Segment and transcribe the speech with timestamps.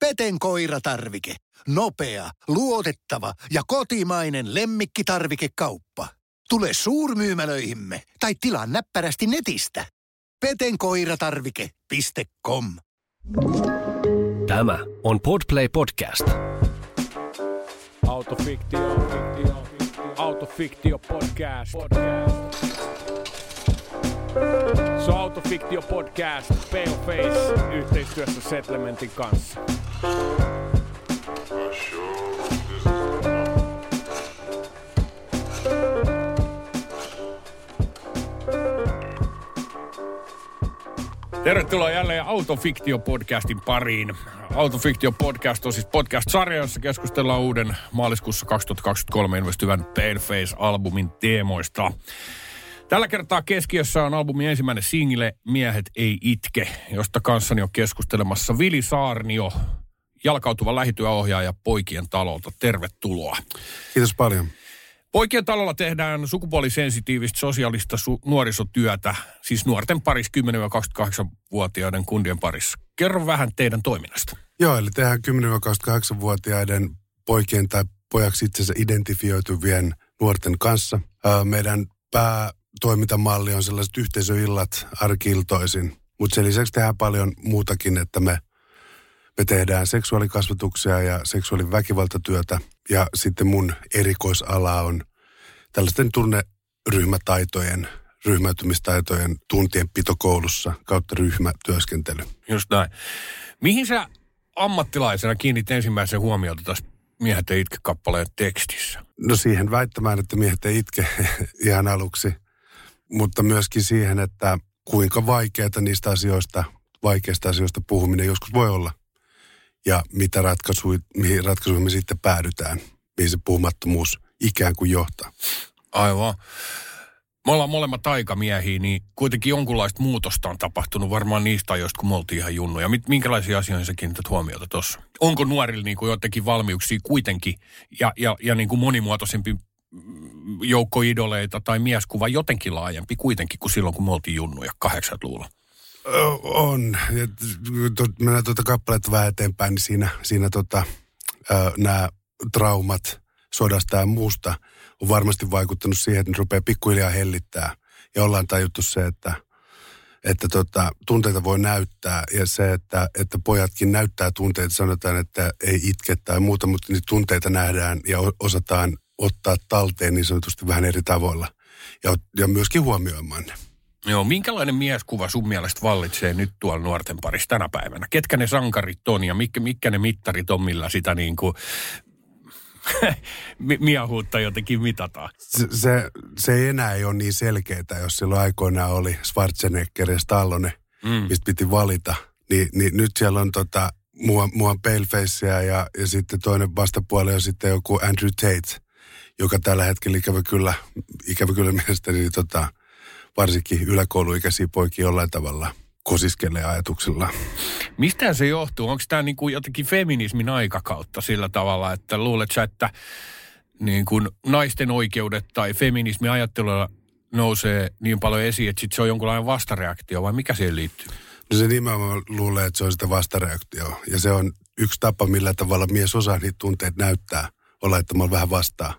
[0.00, 1.34] Peten koiratarvike.
[1.68, 6.08] Nopea, luotettava ja kotimainen lemmikkitarvikekauppa.
[6.48, 9.86] Tule suurmyymälöihimme tai tilaa näppärästi netistä.
[10.40, 12.64] petenkoiratarvike.com
[14.46, 16.24] Tämä on Podplay Podcast.
[18.06, 19.62] Autofiktio, fiktio,
[20.16, 21.72] autofiktio podcast.
[21.72, 22.39] podcast.
[25.04, 29.60] Se on Autofiktio podcast, Pale Face, yhteistyössä Settlementin kanssa.
[41.44, 44.16] Tervetuloa jälleen Autofiktio-podcastin pariin.
[44.54, 51.92] Autofiktio-podcast on siis podcast-sarja, jossa keskustellaan uuden maaliskuussa 2023 ilmestyvän Paleface-albumin teemoista.
[52.90, 58.82] Tällä kertaa keskiössä on albumin ensimmäinen single Miehet ei itke, josta kanssani on keskustelemassa Vili
[58.82, 59.52] Saarnio,
[60.24, 62.50] jalkautuva lähityöohjaaja Poikien talolta.
[62.60, 63.36] Tervetuloa.
[63.94, 64.46] Kiitos paljon.
[65.12, 72.78] Poikien talolla tehdään sukupuolisensitiivistä sosiaalista su- nuorisotyötä, siis nuorten parissa 10-28-vuotiaiden kundien parissa.
[72.96, 74.36] Kerro vähän teidän toiminnasta.
[74.60, 76.90] Joo, eli tehdään 10-28-vuotiaiden
[77.26, 81.00] poikien tai pojaksi itsensä identifioituvien nuorten kanssa.
[81.24, 81.86] Ää, Meidän
[82.70, 88.38] päätoimintamalli on sellaiset yhteisöillat arkiltoisin, mutta sen lisäksi tehdään paljon muutakin, että me,
[89.38, 92.58] me tehdään seksuaalikasvatuksia ja seksuaaliväkivaltatyötä.
[92.90, 95.02] Ja sitten mun erikoisala on
[95.72, 97.88] tällaisten tunneryhmätaitojen,
[98.24, 102.24] ryhmäytymistaitojen tuntien pitokoulussa kautta ryhmätyöskentely.
[102.48, 102.90] Just näin.
[103.60, 104.08] Mihin sä
[104.56, 106.84] ammattilaisena kiinnit ensimmäisen huomiota tässä
[107.20, 109.04] Miehet ei itke kappaleen tekstissä?
[109.18, 111.06] No siihen väittämään, että miehet ei itke
[111.66, 112.34] ihan aluksi,
[113.12, 116.64] mutta myöskin siihen, että kuinka vaikeaa niistä asioista,
[117.02, 118.92] vaikeista asioista puhuminen joskus voi olla.
[119.86, 122.80] Ja mitä ratkaisuja, mihin ratkaisuihin me sitten päädytään,
[123.16, 125.32] mihin se puhumattomuus ikään kuin johtaa.
[125.92, 126.34] Aivan.
[127.46, 132.14] Me ollaan molemmat aikamiehiä, niin kuitenkin jonkunlaista muutosta on tapahtunut varmaan niistä ajoista, kun me
[132.14, 132.88] oltiin ihan junnuja.
[133.08, 135.00] Minkälaisia asioita sä kiinnität huomiota tuossa?
[135.20, 137.54] Onko nuorilla niin kuin jotenkin valmiuksia kuitenkin
[138.00, 139.56] ja, ja, ja niin kuin monimuotoisempi
[140.62, 145.48] joukko idoleita tai mieskuva jotenkin laajempi kuitenkin kuin silloin, kun me oltiin junnuja 80-luvulla?
[146.06, 146.10] Ö,
[146.42, 146.96] On.
[148.18, 150.82] Mennään tuota kappaletta vähän eteenpäin, niin siinä, siinä tota,
[151.78, 152.08] nämä
[152.52, 153.20] traumat
[153.54, 154.54] sodasta ja muusta
[155.00, 157.74] on varmasti vaikuttanut siihen, että ne rupeaa pikkuhiljaa hellittää.
[158.14, 159.34] Ja ollaan tajuttu se, että,
[160.24, 165.80] että tota, tunteita voi näyttää ja se, että, että pojatkin näyttää tunteita, sanotaan, että ei
[165.82, 171.02] itke tai muuta, mutta niitä tunteita nähdään ja osataan ottaa talteen niin sanotusti vähän eri
[171.02, 171.48] tavoilla
[172.04, 173.52] ja, ja myöskin huomioimaan ne.
[174.06, 178.06] Joo, minkälainen mieskuva sun mielestä vallitsee nyt tuolla nuorten parissa tänä päivänä?
[178.10, 181.54] Ketkä ne sankarit on ja mitkä, mitkä ne mittarit on, millä sitä niin kuin
[183.58, 185.30] mi- miehuutta jotenkin mitataan?
[185.38, 190.72] se, se, se enää ei ole niin selkeää, jos silloin aikoinaan oli Schwarzenegger ja Stallone,
[191.04, 191.10] Mm.
[191.28, 192.14] mistä piti valita.
[192.50, 197.40] Niin, niin nyt siellä on tota, mua, mua Palefacea ja, ja sitten toinen vastapuoli on
[197.40, 198.80] sitten joku Andrew Tate,
[199.40, 200.74] joka tällä hetkellä ikävä kyllä,
[201.26, 202.68] ikävä kyllä mielestäni niin tota,
[203.36, 207.28] varsinkin yläkouluikäisiä poikia jollain tavalla kosiskelee ajatuksilla.
[207.98, 208.88] Mistä se johtuu?
[208.88, 212.90] Onko tämä niin kuin jotenkin feminismin aikakautta sillä tavalla, että luulet sä, että
[213.80, 216.88] niin kuin naisten oikeudet tai feminismi ajattelulla
[217.32, 221.08] nousee niin paljon esiin, että sit se on jonkunlainen vastareaktio vai mikä siihen liittyy?
[221.52, 224.00] No se nimenomaan luulee, että se on sitä vastareaktioa.
[224.06, 227.48] Ja se on yksi tapa, millä tavalla mies osaa niitä tunteita näyttää,
[227.82, 228.94] olla laittamalla vähän vastaan.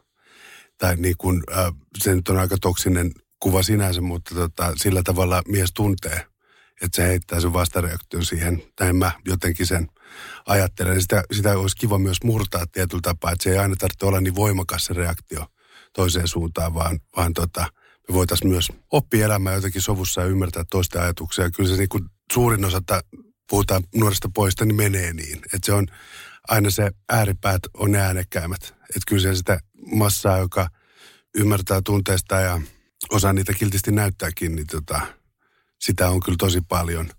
[0.81, 5.41] Tai niin kuin, äh, se nyt on aika toksinen kuva sinänsä, mutta tota, sillä tavalla
[5.47, 6.25] mies tuntee,
[6.81, 8.63] että se heittää sen vastareaktion siihen.
[8.79, 9.87] Näin mä jotenkin sen
[10.45, 11.01] ajattelen.
[11.01, 14.35] Sitä, sitä olisi kiva myös murtaa tietyllä tapaa, että se ei aina tarvitse olla niin
[14.35, 15.45] voimakas se reaktio
[15.93, 17.65] toiseen suuntaan, vaan, vaan tota,
[18.09, 21.51] me voitaisiin myös oppia elämään jotenkin sovussa ja ymmärtää toisten ajatuksia.
[21.51, 23.01] Kyllä se niin kuin suurin osa, että
[23.49, 25.37] puhutaan nuorista poista, niin menee niin.
[25.37, 25.87] Että se on
[26.47, 28.61] aina se ääripäät on ne äänekkäimmät.
[28.63, 29.59] Että kyllä se sitä
[29.95, 30.67] massaa, joka
[31.35, 32.61] ymmärtää tunteista ja
[33.09, 35.01] osaa niitä kiltisti näyttääkin, niin tota,
[35.79, 37.09] sitä on kyllä tosi paljon.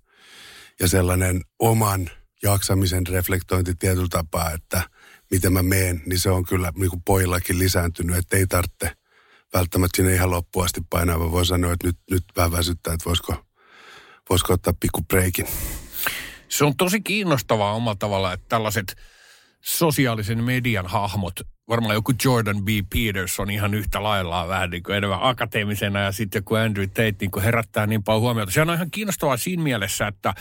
[0.81, 2.11] Ja sellainen oman
[2.43, 4.83] jaksamisen reflektointi tietyllä tapaa, että
[5.31, 8.93] miten mä meen, niin se on kyllä niin kuin pojillakin lisääntynyt, että ei tarvitse
[9.55, 13.05] välttämättä sinne ihan loppuun asti painaa, vaan voi sanoa, että nyt, nyt vähän väsyttää, että
[13.05, 13.45] voisiko,
[14.31, 15.47] voisiko ottaa pikku breikin.
[16.49, 18.97] Se on tosi kiinnostavaa omalla tavalla, että tällaiset
[19.61, 22.69] sosiaalisen median hahmot varmaan joku Jordan B.
[22.95, 27.31] Peterson ihan yhtä lailla vähän niin kuin enemmän akateemisena ja sitten joku Andrew Tate niin
[27.31, 28.53] kuin herättää niin paljon huomiota.
[28.53, 30.35] Se on ihan kiinnostavaa siinä mielessä, että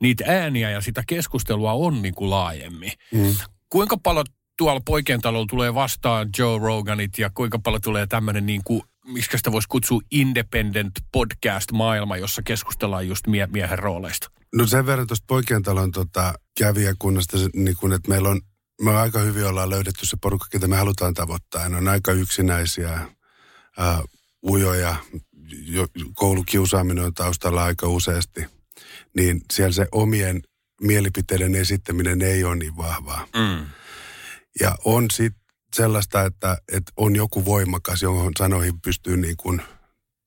[0.00, 2.92] niitä ääniä ja sitä keskustelua on niin kuin laajemmin.
[3.12, 3.34] Mm.
[3.70, 4.26] Kuinka paljon
[4.58, 9.38] tuolla poikien talolla tulee vastaan Joe Roganit ja kuinka paljon tulee tämmöinen niin kuin miksi
[9.38, 14.30] sitä voisi kutsua independent podcast-maailma, jossa keskustellaan just mie- miehen rooleista?
[14.54, 18.40] No sen verran tuosta poikien talon tota, kävijäkunnasta, niin kun, että meillä on,
[18.82, 21.68] me aika hyvin ollaan löydetty se porukka, ketä me halutaan tavoittaa.
[21.68, 22.90] Ne on aika yksinäisiä,
[23.78, 24.02] ää,
[24.42, 24.96] ujoja,
[25.66, 28.46] jo, koulukiusaaminen on taustalla aika useasti.
[29.16, 30.42] Niin siellä se omien
[30.80, 33.26] mielipiteiden esittäminen ei ole niin vahvaa.
[33.36, 33.66] Mm.
[34.60, 35.42] Ja on sitten
[35.76, 39.62] sellaista, että, että on joku voimakas, johon sanoihin pystyy niin kuin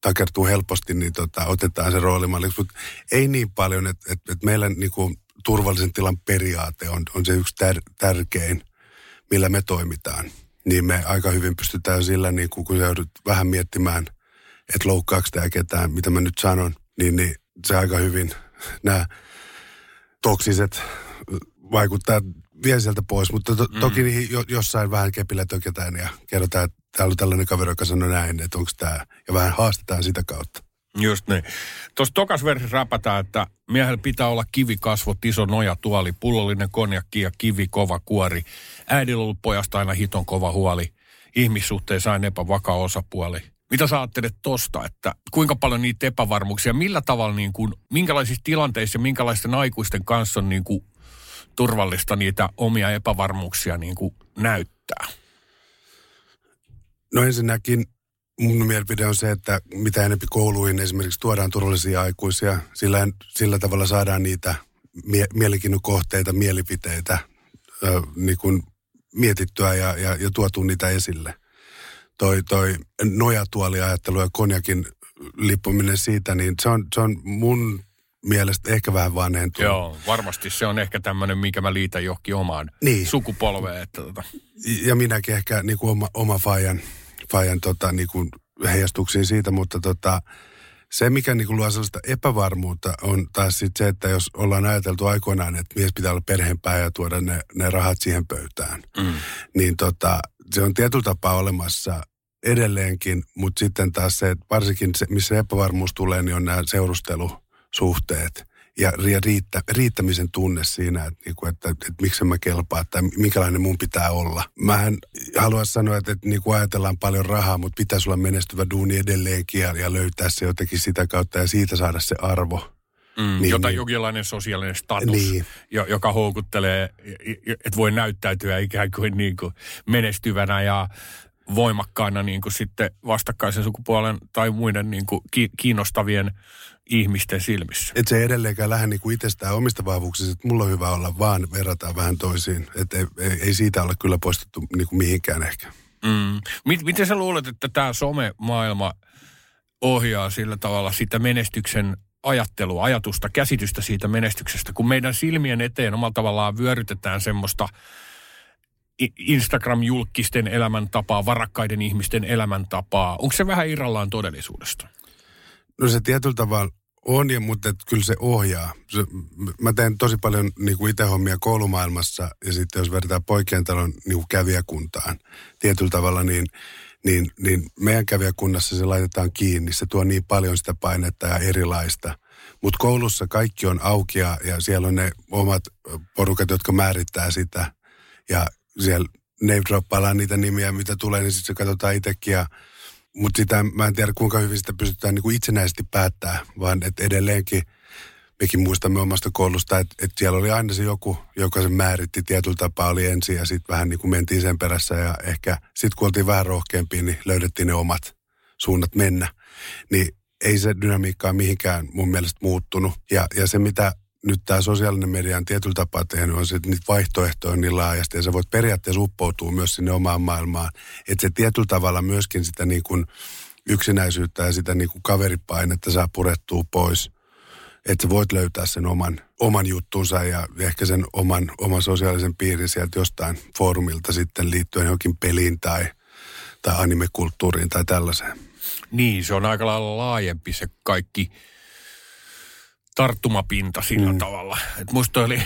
[0.02, 2.62] takertuu helposti, niin tota, otetaan se roolimalliksi.
[2.62, 2.74] Mutta
[3.12, 7.34] ei niin paljon, että, että, että meillä niin kuin turvallisen tilan periaate on, on se
[7.34, 8.62] yksi tär, tärkein,
[9.32, 10.32] millä me toimitaan.
[10.66, 14.06] Niin me aika hyvin pystytään sillä, niin kuin, kun sä joudut vähän miettimään,
[14.76, 17.36] että loukkaako tämä ketään, mitä mä nyt sanon, niin, niin
[17.68, 18.32] se aika hyvin
[18.84, 19.06] nämä
[20.22, 20.82] toksiset
[21.72, 22.22] vaikuttaa
[22.64, 23.80] vie sieltä pois, mutta to, mm.
[23.80, 27.86] toki niin jo, jossain vähän kepillä töketään ja kerrotaan, että täällä on tällainen kaveri, joka
[27.86, 30.71] sanoi näin, että onko tämä, ja vähän haastetaan sitä kautta.
[30.98, 31.44] Just niin.
[31.96, 32.42] Tuossa tokas
[32.72, 38.42] räpätään, että miehellä pitää olla kivikasvot, iso nojatuoli, pullollinen konjakki ja kivi kova kuori.
[38.88, 40.94] Äidillä ollut pojasta aina hiton kova huoli.
[41.36, 43.40] Ihmissuhteessa aina epävakaa osapuoli.
[43.72, 48.98] Mitä sä ajattelet tosta, että kuinka paljon niitä epävarmuuksia, millä tavalla, niin kuin, minkälaisissa tilanteissa
[48.98, 50.84] ja minkälaisten aikuisten kanssa on niin kuin
[51.56, 55.08] turvallista niitä omia epävarmuuksia niin kuin näyttää?
[57.14, 57.86] No ensinnäkin
[58.40, 63.86] mun mielipide on se, että mitä enempi kouluihin esimerkiksi tuodaan turvallisia aikuisia, sillä, sillä tavalla
[63.86, 64.56] saadaan niitä
[65.06, 67.18] mie- mielenkiinnon kohteita, mielipiteitä
[67.84, 68.64] ö, niin kuin
[69.16, 71.34] mietittyä ja, ja, ja tuotu niitä esille.
[72.18, 74.86] Toi, toi nojatuoliajattelu ja konjakin
[75.38, 77.84] lippuminen siitä, niin se on, se on mun
[78.26, 79.70] mielestä ehkä vähän vanhentunut.
[79.70, 83.08] Joo, varmasti se on ehkä tämmöinen, mikä mä liitän johonkin omaan niin.
[83.08, 83.82] sukupolveen.
[83.82, 84.24] Että tota.
[84.84, 86.82] Ja minäkin ehkä niin kuin oma, oma fajan,
[87.32, 88.30] fajan tota, niin kuin
[88.64, 90.22] heijastuksiin siitä, mutta tota,
[90.92, 95.08] se, mikä niin kuin luo sellaista epävarmuutta, on taas sit se, että jos ollaan ajateltu
[95.08, 99.14] aikoinaan, että mies pitää olla perheenpää ja tuoda ne, ne rahat siihen pöytään, mm.
[99.56, 100.20] niin tota,
[100.54, 102.02] se on tietyllä tapaa olemassa
[102.44, 107.32] edelleenkin, mutta sitten taas se, että varsinkin se, missä epävarmuus tulee, niin on nämä seurustelu
[108.80, 112.84] suhteet ja riittä, riittämisen tunne siinä, että, niin kuin, että, että, että miksi mä kelpaa
[112.84, 114.44] tai minkälainen mun pitää olla.
[114.60, 114.98] Mä en
[115.38, 119.62] halua sanoa, että, että niin kuin ajatellaan paljon rahaa, mutta pitäisi olla menestyvä duuni edelleenkin
[119.62, 122.74] ja, ja löytää se jotenkin sitä kautta ja siitä saada se arvo.
[123.18, 125.46] Mm, niin, jota niin, jonkinlainen sosiaalinen status, niin.
[125.88, 126.90] joka houkuttelee,
[127.50, 129.54] että voi näyttäytyä ikään kuin, niin kuin
[129.90, 130.88] menestyvänä ja
[131.56, 135.22] voimakkaana niin kuin sitten vastakkaisen sukupuolen tai muiden niin kuin
[135.58, 136.32] kiinnostavien
[136.90, 137.94] ihmisten silmissä.
[137.96, 141.20] Et se ei edelleenkään lähde niin kuin itsestään omista vahvuuksista, että mulla on hyvä olla,
[141.20, 142.68] vaan verrataan vähän toisiin.
[142.76, 143.06] Että ei,
[143.42, 145.72] ei siitä ole kyllä poistettu niin kuin mihinkään ehkä.
[146.06, 146.42] Mm.
[146.84, 148.94] Miten sä luulet, että tämä some-maailma
[149.82, 156.12] ohjaa sillä tavalla sitä menestyksen ajattelua, ajatusta, käsitystä siitä menestyksestä, kun meidän silmien eteen omalla
[156.14, 157.68] tavallaan vyörytetään semmoista
[159.20, 163.18] Instagram-julkisten elämäntapaa, varakkaiden ihmisten elämäntapaa.
[163.20, 164.88] Onko se vähän irrallaan todellisuudesta?
[165.82, 166.72] No se tietyllä tavalla
[167.06, 168.74] on, ja, mutta et kyllä se ohjaa.
[168.88, 169.04] Se,
[169.62, 173.94] mä teen tosi paljon niin kuin itse hommia koulumaailmassa, ja sitten jos vertaa poikien talon
[174.06, 175.20] niin kävijäkuntaan
[175.60, 176.46] tietyllä tavalla, niin,
[177.06, 179.74] niin, niin meidän kävijäkunnassa se laitetaan kiinni.
[179.74, 182.18] Se tuo niin paljon sitä painetta ja erilaista.
[182.64, 185.64] Mutta koulussa kaikki on auki ja siellä on ne omat
[186.16, 187.74] porukat, jotka määrittää sitä.
[188.30, 188.48] Ja
[188.80, 189.08] siellä
[189.42, 192.46] name niitä nimiä, mitä tulee, niin sitten se katsotaan itsekin ja
[193.16, 197.04] mutta sitä mä en tiedä, kuinka hyvin sitä pystytään niin kuin itsenäisesti päättää, vaan että
[197.04, 197.64] edelleenkin
[198.42, 202.56] mekin muistamme omasta koulusta, että, että siellä oli aina se joku, joka sen määritti tietyllä
[202.60, 206.06] tapaa oli ensin ja sitten vähän niin kuin mentiin sen perässä ja ehkä sitten kun
[206.06, 208.16] oltiin vähän rohkeampia, niin löydettiin ne omat
[208.58, 209.28] suunnat mennä.
[209.92, 210.08] Niin
[210.44, 212.94] ei se dynamiikka mihinkään mun mielestä muuttunut.
[213.12, 213.94] Ja, ja se, mitä
[214.26, 217.78] nyt tämä sosiaalinen media on tietyllä tapaa tehnyt, on se, että niitä vaihtoehtoja on niin
[217.78, 220.70] laajasti ja sä voit periaatteessa uppoutua myös sinne omaan maailmaan.
[221.08, 223.06] Että se tietyllä tavalla myöskin sitä niin kuin
[223.70, 227.12] yksinäisyyttä ja sitä niin kuin kaveripainetta saa purettua pois.
[227.86, 232.70] Että sä voit löytää sen oman, oman juttunsa ja ehkä sen oman, oman sosiaalisen piirin
[232.70, 235.86] sieltä jostain foorumilta sitten liittyen johonkin peliin tai,
[236.62, 238.40] tai animekulttuuriin tai tällaiseen.
[238.92, 241.32] Niin, se on aika lailla laajempi se kaikki
[243.02, 244.18] tarttumapinta sillä mm.
[244.18, 244.58] tavalla.
[244.82, 245.42] Et musta oli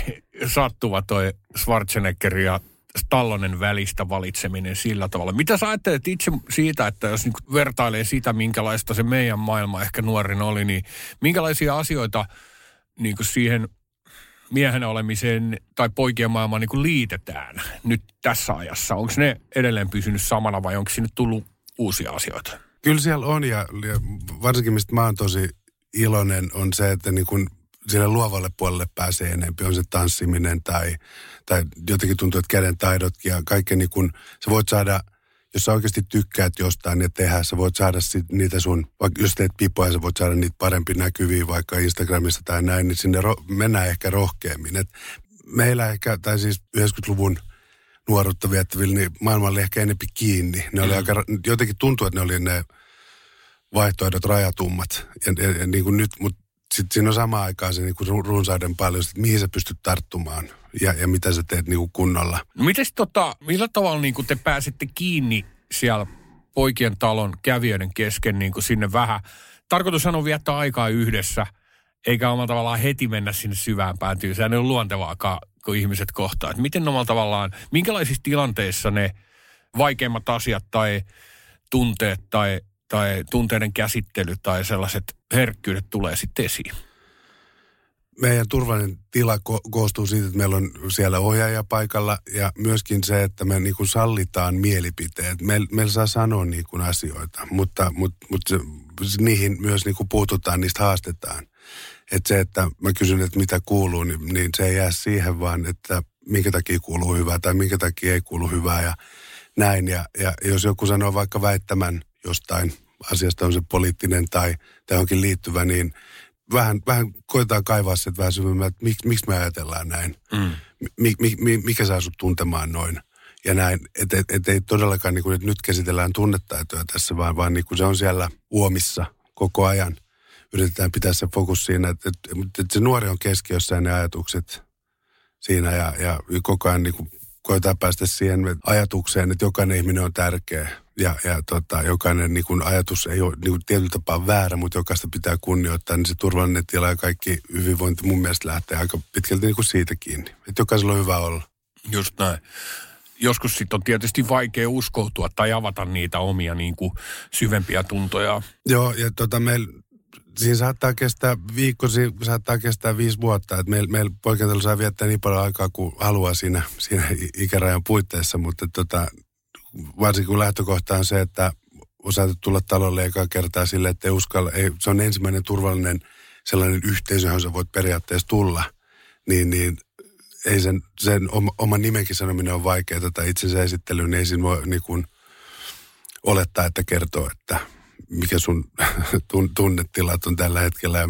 [0.48, 2.60] sattuva toi Schwarzenegger ja
[2.98, 5.32] Stallonen välistä valitseminen sillä tavalla.
[5.32, 10.02] Mitä sä ajattelet itse siitä, että jos niin vertailee sitä, minkälaista se meidän maailma ehkä
[10.02, 10.84] nuorin oli, niin
[11.22, 12.26] minkälaisia asioita
[13.00, 13.70] niin siihen
[14.52, 18.96] miehen olemiseen tai poikien maailmaan niin liitetään nyt tässä ajassa?
[18.96, 21.46] Onko ne edelleen pysynyt samana vai onko sinne tullut
[21.78, 22.58] uusia asioita?
[22.82, 23.96] Kyllä siellä on ja, ja
[24.42, 25.50] varsinkin mistä mä oon tosi
[25.96, 27.50] iloinen on se, että niin kun
[27.88, 30.96] sille luovalle puolelle pääsee enemmän, on se tanssiminen tai,
[31.46, 34.12] tai jotenkin tuntuu, että käden taidotkin ja kaikki niin kun,
[34.46, 35.00] sä voit saada,
[35.54, 39.36] jos sä oikeasti tykkäät jostain ja tehdä, sä voit saada sit niitä sun, vaikka jos
[39.36, 43.36] teet pipoja, sä voit saada niitä parempi näkyviä vaikka Instagramissa tai näin, niin sinne ro,
[43.50, 44.78] mennään ehkä rohkeammin.
[44.78, 44.90] Et
[45.46, 47.40] meillä ehkä, tai siis 90-luvun
[48.10, 50.66] nuoruutta viettävillä, niin maailma oli ehkä enempi kiinni.
[50.74, 50.98] Ne oli mm.
[50.98, 52.64] aika, jotenkin tuntuu, että ne oli ne
[53.74, 55.08] vaihtoehdot rajatummat.
[55.26, 58.26] Ja, ja, ja niin kuin nyt, mutta sitten siinä on sama aikaan se niin kuin
[58.26, 60.50] runsaiden paljon, että mihin sä pystyt tarttumaan
[60.82, 62.40] ja, ja mitä sä teet niin kuin kunnolla.
[62.58, 66.06] No mites tota, millä tavalla niin kuin te pääsitte kiinni siellä
[66.54, 69.20] poikien talon kävijöiden kesken niin kuin sinne vähän?
[69.70, 71.46] Tarkoitus on viettää aikaa yhdessä,
[72.08, 74.36] eikä omalla tavallaan heti mennä sinne syvään päätyyn.
[74.36, 76.52] Sehän ei ole luontevaakaan, kun ihmiset kohtaa.
[76.52, 79.12] Et miten omalla tavallaan, minkälaisissa tilanteissa ne
[79.78, 81.02] vaikeimmat asiat tai
[81.72, 86.72] tunteet tai tai tunteiden käsittely tai sellaiset herkkyydet tulee sitten esiin?
[88.22, 93.24] Meidän turvallinen tila ko- koostuu siitä, että meillä on siellä ohjaaja paikalla ja myöskin se,
[93.24, 95.42] että me niin sallitaan mielipiteet.
[95.42, 98.60] Meillä meil saa sanoa niin asioita, mutta, mutta, mutta se,
[99.20, 101.48] niihin myös niin puututaan, niistä haastetaan.
[102.12, 105.66] Että se, että mä kysyn, että mitä kuuluu, niin, niin se ei jää siihen vaan,
[105.66, 108.94] että minkä takia kuuluu hyvää tai minkä takia ei kuulu hyvää ja
[109.58, 109.88] näin.
[109.88, 112.74] Ja, ja jos joku sanoo vaikka väittämän jostain
[113.12, 114.56] asiasta on se poliittinen tai
[114.92, 115.94] johonkin liittyvä, niin
[116.54, 120.16] vähän, vähän koetaan kaivaa se vähän syvemmän, että miksi, miksi me ajatellaan näin.
[120.32, 120.52] Mm.
[121.00, 123.00] Mi, mi, mi, mikä saa sut tuntemaan noin.
[123.46, 127.36] Ja näin, että et, et ei todellakaan niin kuin, että nyt käsitellään tunnetaitoja tässä, vaan,
[127.36, 129.98] vaan niin kuin se on siellä uomissa koko ajan.
[130.54, 132.30] Yritetään pitää se fokus siinä, että, että,
[132.62, 134.64] että se nuori on keskiössä ja ne ajatukset
[135.40, 140.14] siinä ja, ja koko ajan niin kuin koetaan päästä siihen ajatukseen, että jokainen ihminen on
[140.14, 144.58] tärkeä ja, ja tota, jokainen niin kun ajatus ei ole niin kun tietyllä tapaa väärä,
[144.58, 149.00] mutta jokaista pitää kunnioittaa, niin se turvallinen tila ja kaikki hyvinvointi mun mielestä lähtee aika
[149.14, 150.30] pitkälti niin kuin siitä kiinni.
[150.30, 151.44] Että jokaisella on hyvä olla.
[151.92, 152.40] Just näin.
[153.20, 156.92] Joskus sitten on tietysti vaikea uskoutua tai avata niitä omia niin kuin
[157.34, 158.42] syvempiä tuntoja.
[158.66, 159.68] Joo, ja tota, meillä
[160.38, 163.60] siinä saattaa kestää viikko, siinä saattaa kestää viisi vuotta.
[163.60, 168.38] Että meillä meil poikentelu saa viettää niin paljon aikaa kuin haluaa siinä, siinä ikärajan puitteissa,
[168.38, 169.08] mutta tota,
[170.00, 171.52] varsinkin kun lähtökohta on se, että
[172.04, 176.00] osaat tulla talolle eka kertaa sille, että ei uskalla, ei, se on ensimmäinen turvallinen
[176.44, 178.64] sellainen yhteisö, johon sä voit periaatteessa tulla,
[179.30, 179.78] niin, niin
[180.46, 184.44] ei sen, sen oma, oman nimenkin sanominen on vaikeaa tai itsensä esittely, niin ei siinä
[184.44, 185.08] voi niin kuin
[186.24, 187.60] olettaa, että kertoo, että
[188.10, 188.64] mikä sun
[189.56, 191.08] tunnetilat on tällä hetkellä ja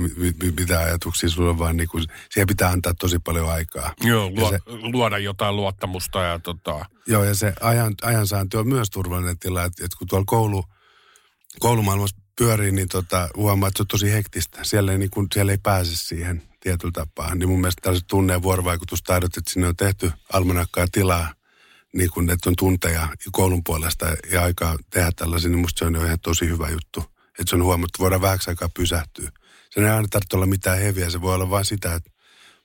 [0.57, 3.93] mitä ajatuksia sulla on, vaan niin kuin, siihen pitää antaa tosi paljon aikaa.
[4.03, 6.85] Joo, luo, se, luoda jotain luottamusta ja tota...
[7.07, 10.63] Joo, ja se ajan, ajansaanti on myös turvallinen tila, että, että kun tuolla koulu,
[11.59, 14.59] koulumaailmassa pyörii, niin tota, huomaa, että se on tosi hektistä.
[14.63, 17.35] Siellä ei, niin kuin, siellä ei pääse siihen tietyllä tapaa.
[17.35, 21.33] Niin mun mielestä tällaiset tunne- ja vuorovaikutustaidot, että sinne on tehty almanakkaa tilaa–
[21.95, 25.93] niin kun, että on tunteja koulun puolesta ja aikaa tehdä tällaisia, niin musta se on
[25.93, 27.03] jo ihan tosi hyvä juttu.
[27.39, 29.31] Että se on huomattu, että voidaan vähäksi aikaa pysähtyä.
[29.69, 32.11] Se ei aina tarvitse olla mitään heviä, se voi olla vain sitä, että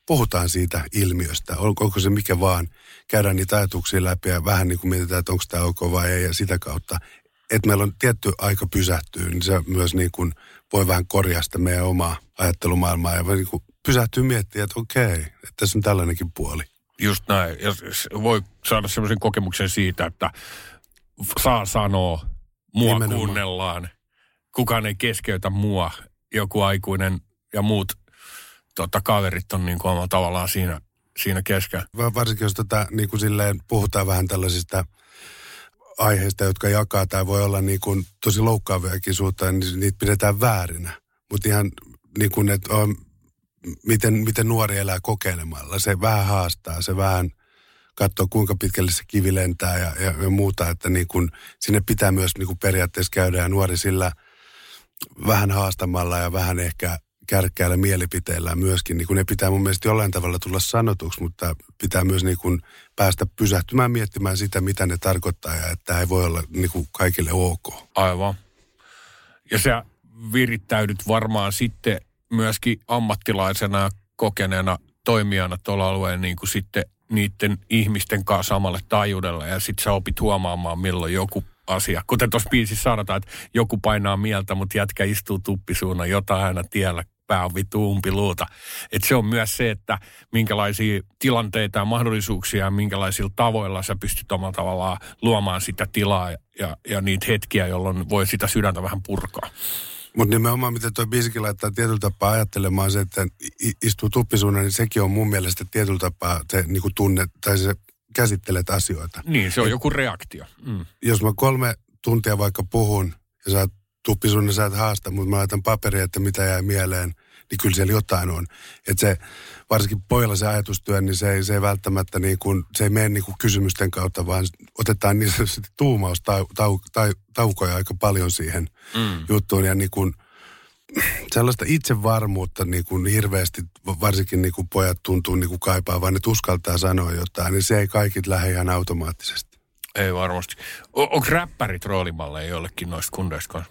[0.06, 2.68] puhutaan siitä ilmiöstä, onko se mikä vaan,
[3.08, 6.22] käydään niitä ajatuksia läpi ja vähän niin kuin mietitään, että onko tämä ok vai ei
[6.22, 6.98] ja sitä kautta.
[7.50, 10.32] Että meillä on tietty aika pysähtyä, niin se myös niin kuin
[10.72, 15.52] voi vähän korjaa sitä meidän omaa ajattelumaailmaa ja niin kuin pysähtyä miettiä, että okei, että
[15.56, 16.62] tässä on tällainenkin puoli.
[17.00, 17.56] Just näin.
[17.60, 17.70] Ja
[18.22, 20.30] voi saada semmoisen kokemuksen siitä, että
[21.40, 22.26] saa sanoa,
[22.74, 23.18] mua Nimenomaan.
[23.18, 23.88] kuunnellaan.
[24.54, 25.90] Kukaan ei keskeytä mua.
[26.34, 27.20] Joku aikuinen
[27.54, 27.92] ja muut
[28.74, 30.80] tota, kaverit on niin kuin omalla tavallaan siinä,
[31.22, 31.82] siinä kesken.
[31.96, 34.84] Varsinkin jos tota, niin kuin silleen puhutaan vähän tällaisista
[35.98, 41.00] aiheista, jotka jakaa tai voi olla niin kuin tosi loukkaaviakin suhteen, niin niitä pidetään väärinä.
[41.30, 41.70] Mutta ihan
[42.18, 42.96] niin kuin, että on
[43.86, 45.78] miten, miten nuori elää kokeilemalla.
[45.78, 47.30] Se vähän haastaa, se vähän
[47.94, 52.12] katsoo kuinka pitkälle se kivi lentää ja, ja, ja muuta, että niin kun, sinne pitää
[52.12, 54.12] myös niin kun periaatteessa käydä ja nuori sillä
[55.26, 60.10] vähän haastamalla ja vähän ehkä kärkkäällä mielipiteillä myöskin, niin kun ne pitää mun mielestä jollain
[60.10, 62.62] tavalla tulla sanotuksi, mutta pitää myös niin kun
[62.96, 67.30] päästä pysähtymään miettimään sitä, mitä ne tarkoittaa ja että ei voi olla niin kun kaikille
[67.32, 67.74] ok.
[67.94, 68.34] Aivan.
[69.50, 69.84] Ja sä
[70.32, 72.00] virittäydyt varmaan sitten
[72.32, 79.60] myöskin ammattilaisena kokeneena toimijana tuolla alueella niin kuin sitten niiden ihmisten kanssa samalle taajuudelle ja
[79.60, 82.02] sitten sä opit huomaamaan, milloin joku asia.
[82.06, 87.04] Kuten tuossa biisissä sanotaan, että joku painaa mieltä, mutta jätkä istuu tuppisuuna jotain aina tiellä
[87.26, 88.46] pää on vittu umpiluuta.
[88.92, 89.98] Et se on myös se, että
[90.32, 96.76] minkälaisia tilanteita ja mahdollisuuksia ja minkälaisilla tavoilla sä pystyt omalla tavallaan luomaan sitä tilaa ja,
[96.88, 99.50] ja niitä hetkiä, jolloin voi sitä sydäntä vähän purkaa.
[100.16, 103.26] Mutta nimenomaan, mitä tuo biisikin laittaa tietyllä tapaa ajattelemaan se, että
[103.82, 107.74] istuu tuppisuuna, niin sekin on mun mielestä tietyllä tapaa se niin kuin tunne, tai se
[108.14, 109.22] käsittelet asioita.
[109.26, 110.44] Niin, se on Et, joku reaktio.
[110.66, 110.86] Mm.
[111.02, 111.74] Jos mä kolme
[112.04, 113.14] tuntia vaikka puhun,
[113.46, 113.68] ja sä
[114.04, 117.14] tuppisuunnan sä et haasta, mutta mä laitan paperia, että mitä jää mieleen,
[117.50, 118.46] niin kyllä siellä jotain on.
[118.88, 119.16] Että se,
[119.70, 123.08] varsinkin pojalla se ajatustyö, niin se ei, se ei välttämättä niin kuin, se ei mene
[123.08, 124.44] niin kuin kysymysten kautta, vaan
[124.78, 129.24] otetaan niin sanotusti tuumaus tau, tau, tau, taukoja aika paljon siihen mm.
[129.28, 129.64] juttuun.
[129.64, 130.14] Ja niin kuin,
[131.32, 136.78] sellaista itsevarmuutta niin kuin hirveästi, varsinkin niin kuin pojat tuntuu niin kuin kaipaavan, että uskaltaa
[136.78, 139.58] sanoa jotain, niin se ei kaikit lähde ihan automaattisesti.
[139.94, 140.54] Ei varmasti.
[140.92, 143.64] O- onko räppärit roolimalleja jollekin noista kundeista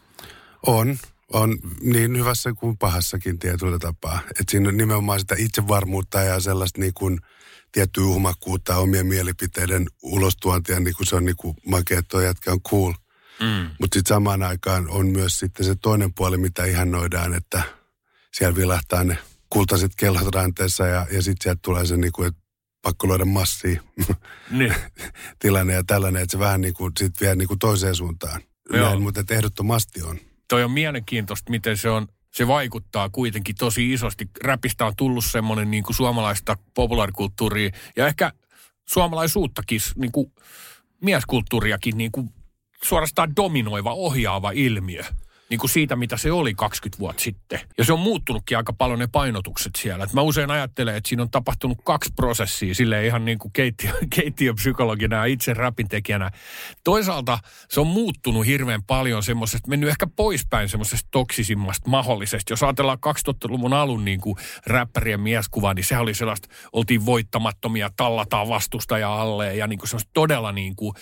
[0.67, 0.97] On,
[1.33, 4.19] on niin hyvässä kuin pahassakin tietyllä tapaa.
[4.29, 7.19] Että siinä on nimenomaan sitä itsevarmuutta ja sellaista niin kuin
[7.71, 12.62] tiettyä uhmakkuutta, omien mielipiteiden ulostuontia, niin kuin se on niin kuin makea, että jätkä on
[12.62, 12.93] cool.
[13.39, 13.69] Mm.
[13.79, 17.62] Mutta sitten samaan aikaan on myös sitten se toinen puoli, mitä ihannoidaan, että
[18.33, 19.17] siellä vilahtaa ne
[19.50, 22.41] kultaiset kellot ranteessa ja, ja sitten sieltä tulee se niin kuin, että
[22.81, 23.83] pakko luoda massia
[24.51, 24.75] niin.
[25.39, 28.41] tilanne ja tällainen, että se vähän niin kuin sit vie niin kuin toiseen suuntaan.
[28.71, 34.29] Näin, mutta ehdottomasti on toi on mielenkiintoista, miten se on se vaikuttaa kuitenkin tosi isosti.
[34.43, 38.31] Räpistä on tullut semmoinen niin kuin suomalaista populaarikulttuuria ja ehkä
[38.89, 40.33] suomalaisuuttakin, niin kuin
[41.01, 42.29] mieskulttuuriakin niin kuin
[42.83, 45.03] suorastaan dominoiva, ohjaava ilmiö
[45.49, 47.59] niin kuin siitä, mitä se oli 20 vuotta sitten.
[47.77, 50.03] Ja se on muuttunutkin aika paljon ne painotukset siellä.
[50.03, 53.91] Et mä usein ajattelen, että siinä on tapahtunut kaksi prosessia, sille ihan niin kuin keittiö,
[54.15, 55.55] keittiöpsykologina ja itse
[55.89, 56.31] tekijänä.
[56.83, 57.39] Toisaalta
[57.69, 62.53] se on muuttunut hirveän paljon semmoisesta, mennyt ehkä poispäin semmoisesta toksisimmasta mahdollisesta.
[62.53, 64.35] Jos ajatellaan 2000-luvun alun niin kuin
[64.67, 70.11] räppärien mieskuvaa, niin se oli sellaista, oltiin voittamattomia, tallataan vastustaja alle ja niin kuin semmoista
[70.13, 70.93] todella niin kuin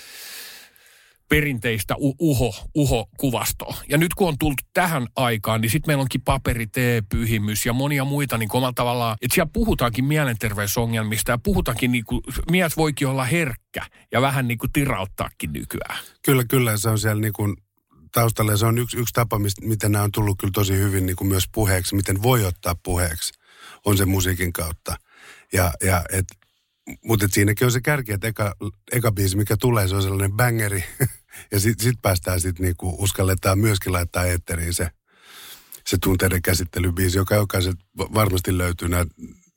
[1.29, 3.75] perinteistä uho, uho-kuvastoa.
[3.89, 6.67] Ja nyt kun on tultu tähän aikaan, niin sitten meillä onkin paperi,
[7.09, 12.21] pyhimys ja monia muita niin omalla tavallaan, että siellä puhutaankin mielenterveysongelmista ja puhutaankin, niin kuin,
[12.51, 15.99] mies voikin olla herkkä ja vähän niin kuin tirauttaakin nykyään.
[16.25, 17.57] Kyllä, kyllä, se on siellä niin kuin
[18.11, 21.15] taustalla se on yksi, yksi tapa, mistä, miten nämä on tullut kyllä tosi hyvin niin
[21.15, 23.33] kuin myös puheeksi, miten voi ottaa puheeksi,
[23.85, 24.95] on se musiikin kautta.
[25.53, 26.25] Ja, ja et
[27.05, 28.55] mutta siinäkin on se kärki, että eka,
[28.91, 30.83] eka biisi, mikä tulee, se on sellainen bangeri.
[31.51, 34.89] ja sitten sit päästään sitten niinku, uskalletaan myöskin laittaa eetteriin se,
[35.85, 39.11] se tunteiden käsittelybiisi, joka jokaiselta varmasti löytyy näitä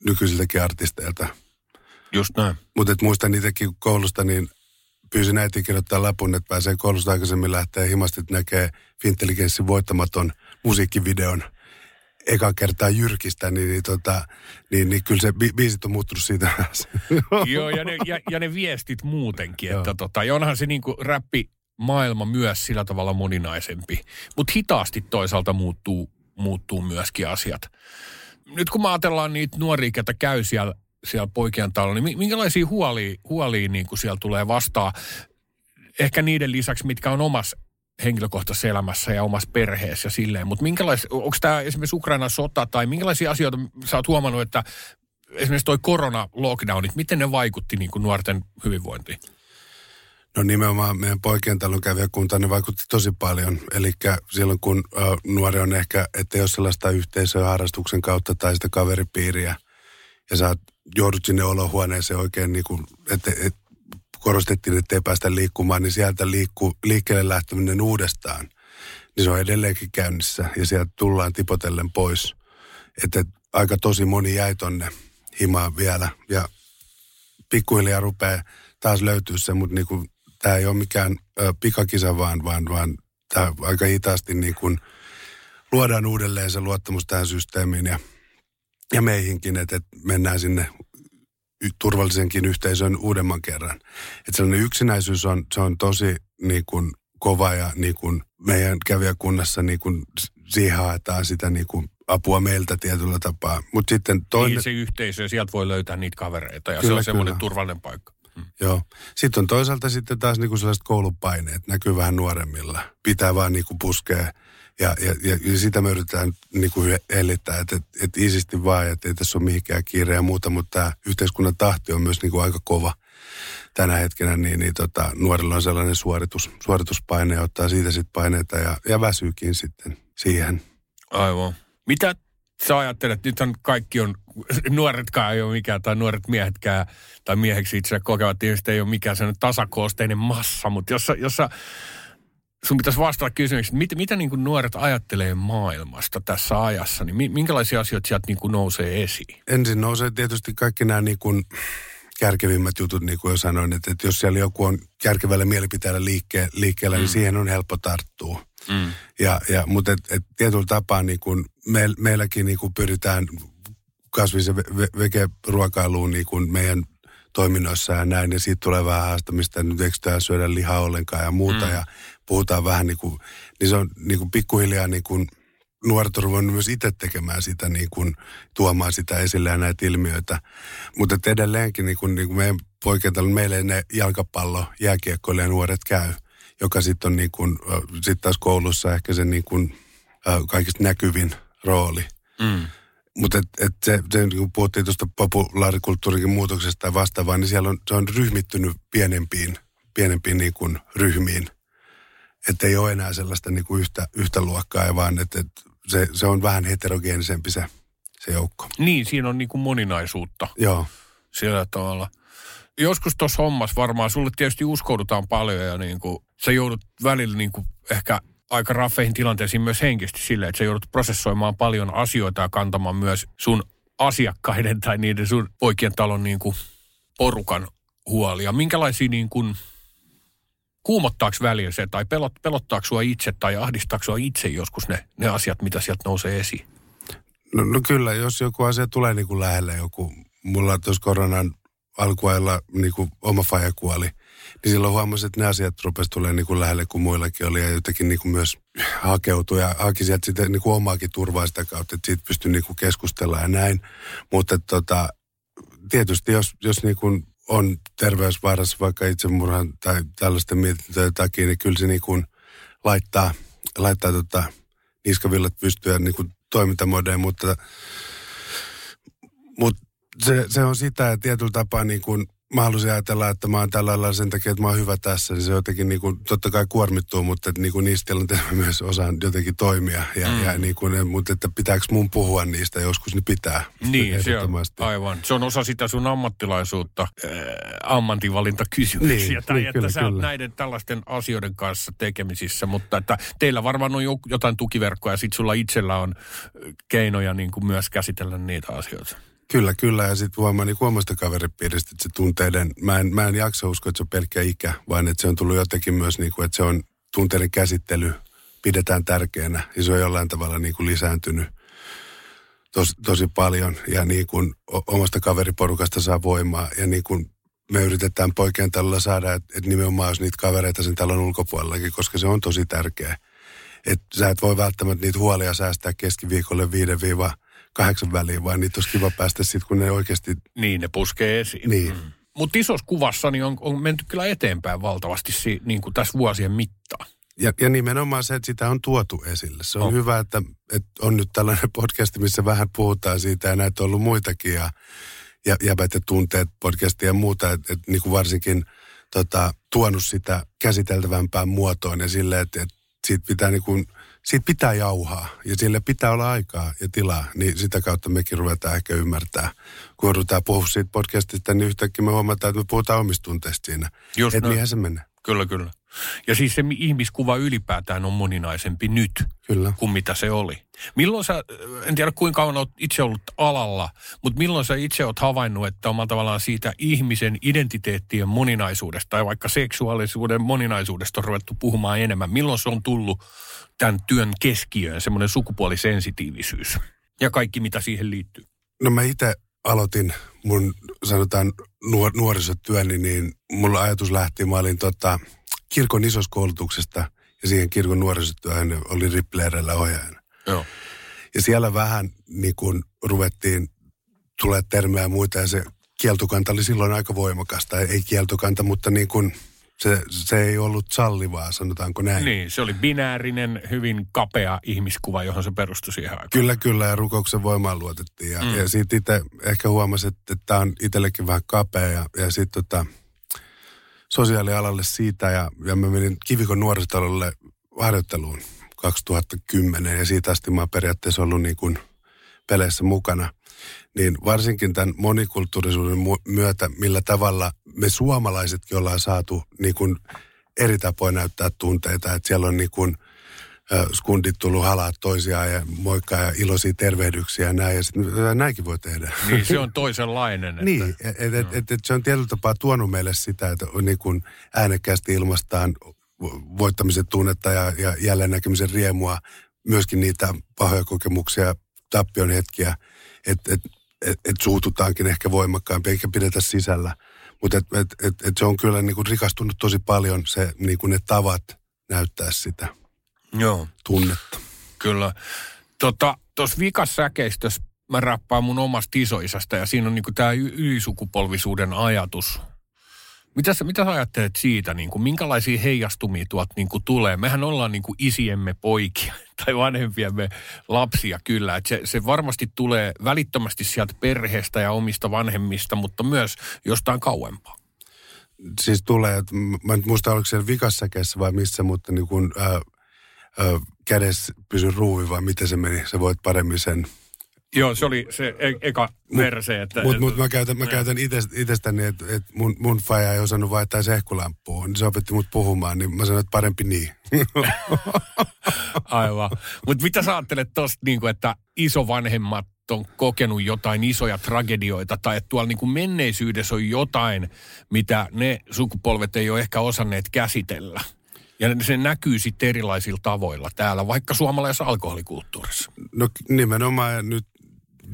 [0.05, 1.27] nykyisiltäkin artisteilta.
[2.11, 2.55] Just näin.
[2.77, 4.49] Mutta muistan niitäkin koulusta, niin
[5.13, 8.69] pyysin äiti kirjoittaa lapun, että pääsee koulusta aikaisemmin lähteä himasti, että näkee
[9.01, 10.31] Fintelligenssin voittamaton
[10.63, 11.43] musiikkivideon–
[12.27, 14.25] eka kertaa jyrkistä, niin, niin, tota,
[14.71, 16.51] niin, niin kyllä se bi- biisit on muuttunut siitä.
[17.45, 21.49] Joo, ja ne, ja, ja ne viestit muutenkin, että tota, ja onhan se niinku räppi
[21.77, 24.01] maailma myös sillä tavalla moninaisempi.
[24.37, 27.61] Mutta hitaasti toisaalta muuttuu, muuttuu myöskin asiat.
[28.55, 30.73] Nyt kun mä ajatellaan niitä nuoria, ketä käy siellä,
[31.05, 34.93] siellä poikien talolla, niin minkälaisia huolia, huolia niin kuin siellä tulee vastaan?
[35.99, 37.57] Ehkä niiden lisäksi, mitkä on omassa
[38.03, 40.47] henkilökohtaisessa elämässä ja omassa perheessä ja silleen.
[40.47, 40.65] Mutta
[41.09, 44.63] onko tämä esimerkiksi Ukrainan sota tai minkälaisia asioita sä oot huomannut, että
[45.31, 49.19] esimerkiksi toi korona-lockdownit, miten ne vaikutti niin kuin nuorten hyvinvointiin?
[50.37, 53.59] No nimenomaan meidän poikien talon kävijäkunta, ne vaikutti tosi paljon.
[53.73, 53.91] Eli
[54.31, 59.55] silloin kun uh, nuori on ehkä, että jos sellaista yhteisöä harrastuksen kautta tai sitä kaveripiiriä,
[60.31, 60.55] ja sä
[60.95, 63.55] joudut sinne olohuoneeseen oikein niin kuin, että et,
[64.21, 68.49] korostettiin, että ei päästä liikkumaan, niin sieltä liikku, liikkeelle lähteminen uudestaan,
[69.15, 72.35] niin se on edelleenkin käynnissä ja sieltä tullaan tipotellen pois.
[73.03, 74.89] Että aika tosi moni jäi tonne
[75.39, 76.49] himaan vielä ja
[77.49, 78.43] pikkuhiljaa rupeaa
[78.79, 80.09] taas löytyä se, mutta niin
[80.41, 82.97] tämä ei ole mikään ö, pikakisa, vaan, vaan, vaan
[83.33, 84.79] tämä aika hitaasti niin kuin
[85.71, 87.99] luodaan uudelleen se luottamus tähän systeemiin ja,
[88.93, 90.69] ja meihinkin, että, että mennään sinne
[91.79, 93.79] turvallisenkin yhteisön uudemman kerran.
[94.17, 99.63] Että sellainen yksinäisyys on, se on tosi niin kuin kova ja niin kuin meidän kävijäkunnassa
[99.63, 100.03] niin kuin
[100.47, 103.61] siihen haetaan sitä niin kuin apua meiltä tietyllä tapaa.
[103.73, 104.55] Mutta sitten toinen...
[104.55, 108.13] Niin se yhteisö sieltä voi löytää niitä kavereita ja kyllä, se on semmoinen turvallinen paikka.
[108.35, 108.45] Hmm.
[108.61, 108.81] Joo.
[109.15, 112.81] Sitten on toisaalta sitten taas niin kuin sellaiset koulupaineet, näkyy vähän nuoremmilla.
[113.03, 114.31] Pitää vaan niin kuin puskea
[114.81, 118.87] Ja, ja, ja, ja sitä me yritetään niin kuin hellittää, että, että, että isisti vaan,
[118.87, 122.31] että ei tässä ole mihinkään kiire ja muuta, mutta tämä yhteiskunnan tahti on myös niin
[122.31, 122.93] kuin aika kova
[123.73, 128.57] tänä hetkenä, niin, niin tota, nuorilla on sellainen suoritus, suorituspaine ja ottaa siitä sitten paineita
[128.57, 130.61] ja, ja väsyykin sitten siihen.
[131.11, 131.55] Aivan.
[131.87, 132.15] Mitä
[132.67, 134.15] sä ajattelet, nythän kaikki on,
[134.69, 136.85] nuoretkaan ei ole mikään, tai nuoret miehetkään,
[137.25, 141.49] tai mieheksi itse kokevat tietysti ei ole mikään sellainen tasakoosteinen massa, mutta jos, jos sä,
[142.65, 147.79] sun pitäisi vastata kysymykseen, mitä, mitä niin kuin nuoret ajattelee maailmasta tässä ajassa, niin minkälaisia
[147.79, 149.41] asioita sieltä niin kuin nousee esiin?
[149.47, 151.43] Ensin nousee tietysti kaikki nämä niin kuin
[152.19, 156.47] kärkevimmät jutut, niin kuin jo sanoin, että, että jos siellä joku on kärkevällä mielipiteellä liikke,
[156.53, 157.05] liikkeellä, niin mm.
[157.05, 158.45] niin siihen on helppo tarttua.
[158.67, 158.91] Mm.
[159.19, 163.27] Ja, ja, mutta et, et tietyllä tapaa niin kun me, meilläkin niin kun pyritään
[164.09, 164.55] kasvis- ja
[164.97, 166.83] vegeruokailuun niin kun meidän
[167.33, 171.31] toiminnoissa ja näin, ja siitä tulee vähän haastamista, että nyt eikö syödä lihaa ollenkaan ja
[171.31, 171.71] muuta, mm.
[171.71, 171.83] ja
[172.31, 173.17] puhutaan vähän niin kuin,
[173.59, 175.27] niin se on niin kuin pikkuhiljaa niin kuin,
[175.85, 178.15] nuoret on ruvennut myös itse tekemään sitä, niin kuin,
[178.55, 180.39] tuomaan sitä esille ja näitä ilmiöitä.
[180.97, 186.13] Mutta edelleenkin niin kuin, niin kuin meidän poikien meille ne jalkapallo, jääkiekkoille ja nuoret käy,
[186.61, 187.59] joka sitten on niin kuin,
[188.01, 189.77] sit taas koulussa ehkä se niin kuin,
[190.49, 191.31] kaikista näkyvin
[191.63, 192.05] rooli.
[192.41, 192.67] Mm.
[193.17, 197.69] Mutta et, et se, se niin kun puhuttiin tuosta populaarikulttuurikin muutoksesta ja vastaavaa, niin siellä
[197.69, 199.57] on, se on ryhmittynyt pienempiin,
[199.93, 201.47] pienempiin niin kuin ryhmiin.
[202.49, 205.47] Että ei ole enää sellaista niin kuin yhtä, yhtä luokkaa, vaan että et
[205.87, 207.65] se, se on vähän heterogeenisempi se,
[208.19, 208.69] se joukko.
[208.77, 210.47] Niin, siinä on niin kuin moninaisuutta.
[210.57, 210.85] Joo.
[211.31, 212.09] Sillä tavalla.
[212.77, 217.51] Joskus tuossa hommassa varmaan, sulle tietysti uskoudutaan paljon ja niin kuin, sä joudut välillä niin
[217.51, 222.49] kuin ehkä aika raffeihin tilanteisiin myös henkisesti silleen, että sä joudut prosessoimaan paljon asioita ja
[222.49, 223.63] kantamaan myös sun
[223.97, 226.55] asiakkaiden tai niiden sun poikien talon niin kuin
[227.17, 227.67] porukan
[228.05, 228.51] huolia.
[228.51, 229.55] Minkälaisia niin kuin,
[230.83, 235.27] kuumottaako välillä se tai pelot, pelottaako sua itse tai ahdistaako sua itse joskus ne, ne
[235.27, 236.65] asiat, mitä sieltä nousee esiin?
[237.55, 240.13] No, no kyllä, jos joku asia tulee niin kuin lähelle joku,
[240.43, 241.53] mulla tuossa koronan
[241.97, 244.09] alkuajalla niin kuin oma faija kuoli,
[244.63, 247.69] niin silloin huomasin, että ne asiat rupesivat tulemaan niin kuin lähelle kuin muillakin oli ja
[247.69, 248.57] jotenkin niin kuin myös
[248.99, 252.63] hakeutui ja haki sieltä sitten niin kuin omaakin turvaa sitä kautta, että siitä pystyi niin
[252.63, 253.81] kuin keskustella ja näin.
[254.31, 255.09] Mutta tota,
[255.89, 261.79] tietysti jos, jos niin kuin on terveysvaarassa vaikka itsemurhan tai tällaisten mietintöjen takia, niin kyllä
[261.79, 262.25] se niin kuin
[262.83, 263.33] laittaa,
[263.77, 264.43] laittaa tota
[265.05, 267.55] niskavillat pystyä niin kuin toimintamodeen, mutta,
[269.57, 269.81] mutta
[270.25, 273.69] se, se, on sitä, että tietyllä tapaa niin kuin mä halusin ajatella, että mä oon
[273.69, 276.51] tällä lailla sen takia, että mä oon hyvä tässä, niin se jotenkin niin kuin, totta
[276.51, 280.03] kai kuormittuu, mutta että niin kuin niistä tilanteissa mä myös osaan jotenkin toimia.
[280.15, 280.43] Ja, mm.
[280.43, 283.63] ja niin kuin, mutta että pitääkö mun puhua niistä joskus, niin pitää.
[283.89, 285.17] Niin, se on, aivan.
[285.23, 287.31] Se on osa sitä sun ammattilaisuutta, äh,
[287.83, 293.17] ammatinvalintakysymyksiä, niin, tai niin, että kyllä, sä oot näiden tällaisten asioiden kanssa tekemisissä, mutta että
[293.39, 296.15] teillä varmaan on jotain tukiverkkoja, ja sit sulla itsellä on
[296.87, 299.30] keinoja niin kuin myös käsitellä niitä asioita.
[299.51, 300.03] Kyllä, kyllä.
[300.03, 303.89] Ja sitten huomaa niin omasta kaveripiiristä, että se tunteiden, mä en, mä en jaksa uskoa,
[303.89, 306.55] että se on pelkkä ikä, vaan että se on tullut jotenkin myös, niin kuin, että
[306.55, 306.83] se on
[307.13, 308.13] tunteiden käsittely
[308.61, 309.63] pidetään tärkeänä.
[309.75, 311.47] Ja se on jollain tavalla niin kuin lisääntynyt
[312.73, 313.75] tos, tosi paljon.
[313.87, 314.53] Ja niin kuin
[314.87, 316.69] omasta kaveriporukasta saa voimaa.
[316.77, 317.31] Ja niin kuin
[317.71, 322.17] me yritetään poikien talolla saada, että, että nimenomaan olisi niitä kavereita sen talon ulkopuolellakin, koska
[322.17, 323.17] se on tosi tärkeä.
[323.85, 326.91] Että sä et voi välttämättä niitä huolia säästää keskiviikolle 5
[327.73, 330.33] kahdeksan väliin, vaan niitä olisi kiva päästä sitten, kun ne oikeasti...
[330.57, 331.69] Niin, ne puskee esiin.
[331.69, 331.93] Niin.
[331.93, 332.11] Mm.
[332.37, 336.51] Mutta isossa kuvassa niin on, on menty kyllä eteenpäin valtavasti si, niin kuin tässä vuosien
[336.51, 337.07] mittaan.
[337.37, 339.63] Ja, ja nimenomaan se, että sitä on tuotu esille.
[339.63, 339.93] Se on oh.
[339.93, 340.41] hyvä, että,
[340.73, 344.69] että on nyt tällainen podcast, missä vähän puhutaan siitä ja näitä on ollut muitakin ja,
[345.45, 348.65] ja jäbät ja tunteet podcastia ja muuta, että, että niin kuin varsinkin
[349.13, 352.75] tota, tuonut sitä käsiteltävämpään muotoon ja silleen, että, että
[353.07, 353.85] siitä pitää niin kuin–
[354.25, 358.75] siitä pitää jauhaa ja sille pitää olla aikaa ja tilaa, niin sitä kautta mekin ruvetaan
[358.75, 359.51] ehkä ymmärtää.
[359.97, 363.89] Kun ruvetaan puhua siitä podcastista, niin yhtäkkiä me huomataan, että me puhutaan omistunteista siinä.
[364.17, 365.03] Just että niinhän se menee.
[365.23, 365.71] Kyllä, kyllä.
[366.27, 369.11] Ja siis se ihmiskuva ylipäätään on moninaisempi nyt
[369.47, 369.73] Kyllä.
[369.77, 370.57] kuin mitä se oli.
[370.95, 371.43] Milloin sä,
[371.85, 373.89] en tiedä kuinka kauan olet itse ollut alalla,
[374.23, 379.49] mutta milloin sä itse olet havainnut, että omalla tavallaan siitä ihmisen identiteettien moninaisuudesta tai vaikka
[379.49, 382.29] seksuaalisuuden moninaisuudesta on ruvettu puhumaan enemmän.
[382.29, 383.23] Milloin se on tullut
[383.81, 386.77] tämän työn keskiöön, semmoinen sukupuolisensitiivisyys
[387.21, 388.43] ja kaikki, mitä siihen liittyy?
[388.83, 390.13] No mä itse aloitin
[390.43, 395.19] mun, sanotaan, nuor- nuorisotyöni, niin mulla ajatus lähti, mä olin tota,
[395.69, 400.21] kirkon isoskoulutuksesta ja siihen kirkon nuorisotyöhön oli Rippleerellä ohjaajana.
[400.47, 400.65] Joo.
[401.35, 403.69] Ja siellä vähän niin kun ruvettiin
[404.41, 405.63] tulee termejä ja muita ja se
[406.01, 407.79] kieltokanta oli silloin aika voimakasta.
[407.79, 409.31] Ei kieltokanta, mutta niin kun
[409.81, 412.25] se, se ei ollut sallivaa, sanotaanko näin.
[412.25, 416.29] Niin, se oli binäärinen, hyvin kapea ihmiskuva, johon se perustui siihen aikaan.
[416.29, 418.31] Kyllä, kyllä, ja rukouksen voimaan luotettiin.
[418.31, 418.55] Ja, mm.
[418.55, 422.85] ja siitä itse ehkä huomasin, että tämä on itsellekin vähän kapea, ja, ja sitten tota,
[424.09, 427.33] sosiaalialalle siitä, ja, ja mä menin Kivikon nuorisotalolle
[427.79, 428.39] harjoitteluun
[428.75, 431.79] 2010, ja siitä asti mä oon periaatteessa ollut niin kuin
[432.49, 433.33] peleissä mukana.
[433.97, 439.95] Niin varsinkin tämän monikulttuurisuuden myötä, millä tavalla me suomalaisetkin ollaan saatu niin kuin
[440.59, 442.97] eri tapoja näyttää tunteita, että siellä on niin kuin,
[443.93, 447.75] skundit tullut halaa toisiaan ja moikkaa ja iloisia tervehdyksiä ja näin.
[447.75, 447.95] Ja sit,
[448.35, 449.11] näinkin voi tehdä.
[449.27, 450.49] Niin, se on toisenlainen.
[450.49, 450.65] Että...
[450.65, 453.97] niin, että et, et, et, et se on tietyllä tapaa tuonut meille sitä, että niin
[453.97, 454.23] kuin
[454.55, 455.73] äänekkäästi ilmastaan
[456.57, 459.17] voittamisen tunnetta ja, ja jälleen näkemisen riemua,
[459.67, 461.55] myöskin niitä pahoja kokemuksia,
[461.91, 462.75] tappion hetkiä,
[463.27, 463.61] että et,
[464.05, 466.95] et, et suututaankin ehkä voimakkaampi eikä pidetä sisällä.
[467.41, 470.77] Mutta et, et, et, et se on kyllä niin kuin rikastunut tosi paljon se, niin
[470.77, 471.43] kuin ne tavat
[471.89, 472.67] näyttää sitä
[473.33, 473.67] Joo.
[473.85, 474.39] tunnetta.
[474.79, 475.13] Kyllä.
[475.79, 482.41] Tuossa tota, vikassäkeistössä mä rappaan mun omasta isoisästä ja siinä on niinku tämä ylisukupolvisuuden ajatus
[483.35, 487.17] mitä sä, mitä sä ajattelet siitä, niin kuin, minkälaisia heijastumia tuolta niin kuin tulee?
[487.17, 489.13] Mehän ollaan niin kuin isiemme poikia
[489.45, 490.29] tai vanhempiemme
[490.67, 491.55] lapsia kyllä.
[491.55, 497.55] Että se, se varmasti tulee välittömästi sieltä perheestä ja omista vanhemmista, mutta myös jostain kauempaa.
[498.61, 502.49] Siis tulee, että mä en muista oliko siellä vikassäkeessä vai missä, mutta niin kuin, ää,
[502.49, 502.61] ää,
[503.85, 506.87] kädessä pysy ruuvi vai miten se meni, sä voit paremmin sen
[507.55, 509.61] Joo, se oli se e- eka verse.
[509.61, 510.97] Että, Mutta mut mä käytän, mä käytän
[511.33, 514.67] itsestäni, että et mun, mun faija ei osannut vaihtaa sehkulamppua.
[514.67, 516.89] Niin se opetti mut puhumaan, niin mä sanoin, että parempi niin.
[518.85, 519.29] Aivan.
[519.67, 525.17] Mutta mitä sä ajattelet tosta, niin kuin, että isovanhemmat on kokenut jotain isoja tragedioita tai
[525.17, 527.29] että tuolla niin kuin menneisyydessä on jotain,
[527.69, 530.81] mitä ne sukupolvet ei ole ehkä osanneet käsitellä?
[531.39, 535.71] Ja se näkyy sitten erilaisilla tavoilla täällä, vaikka suomalaisessa alkoholikulttuurissa.
[535.95, 537.25] No nimenomaan nyt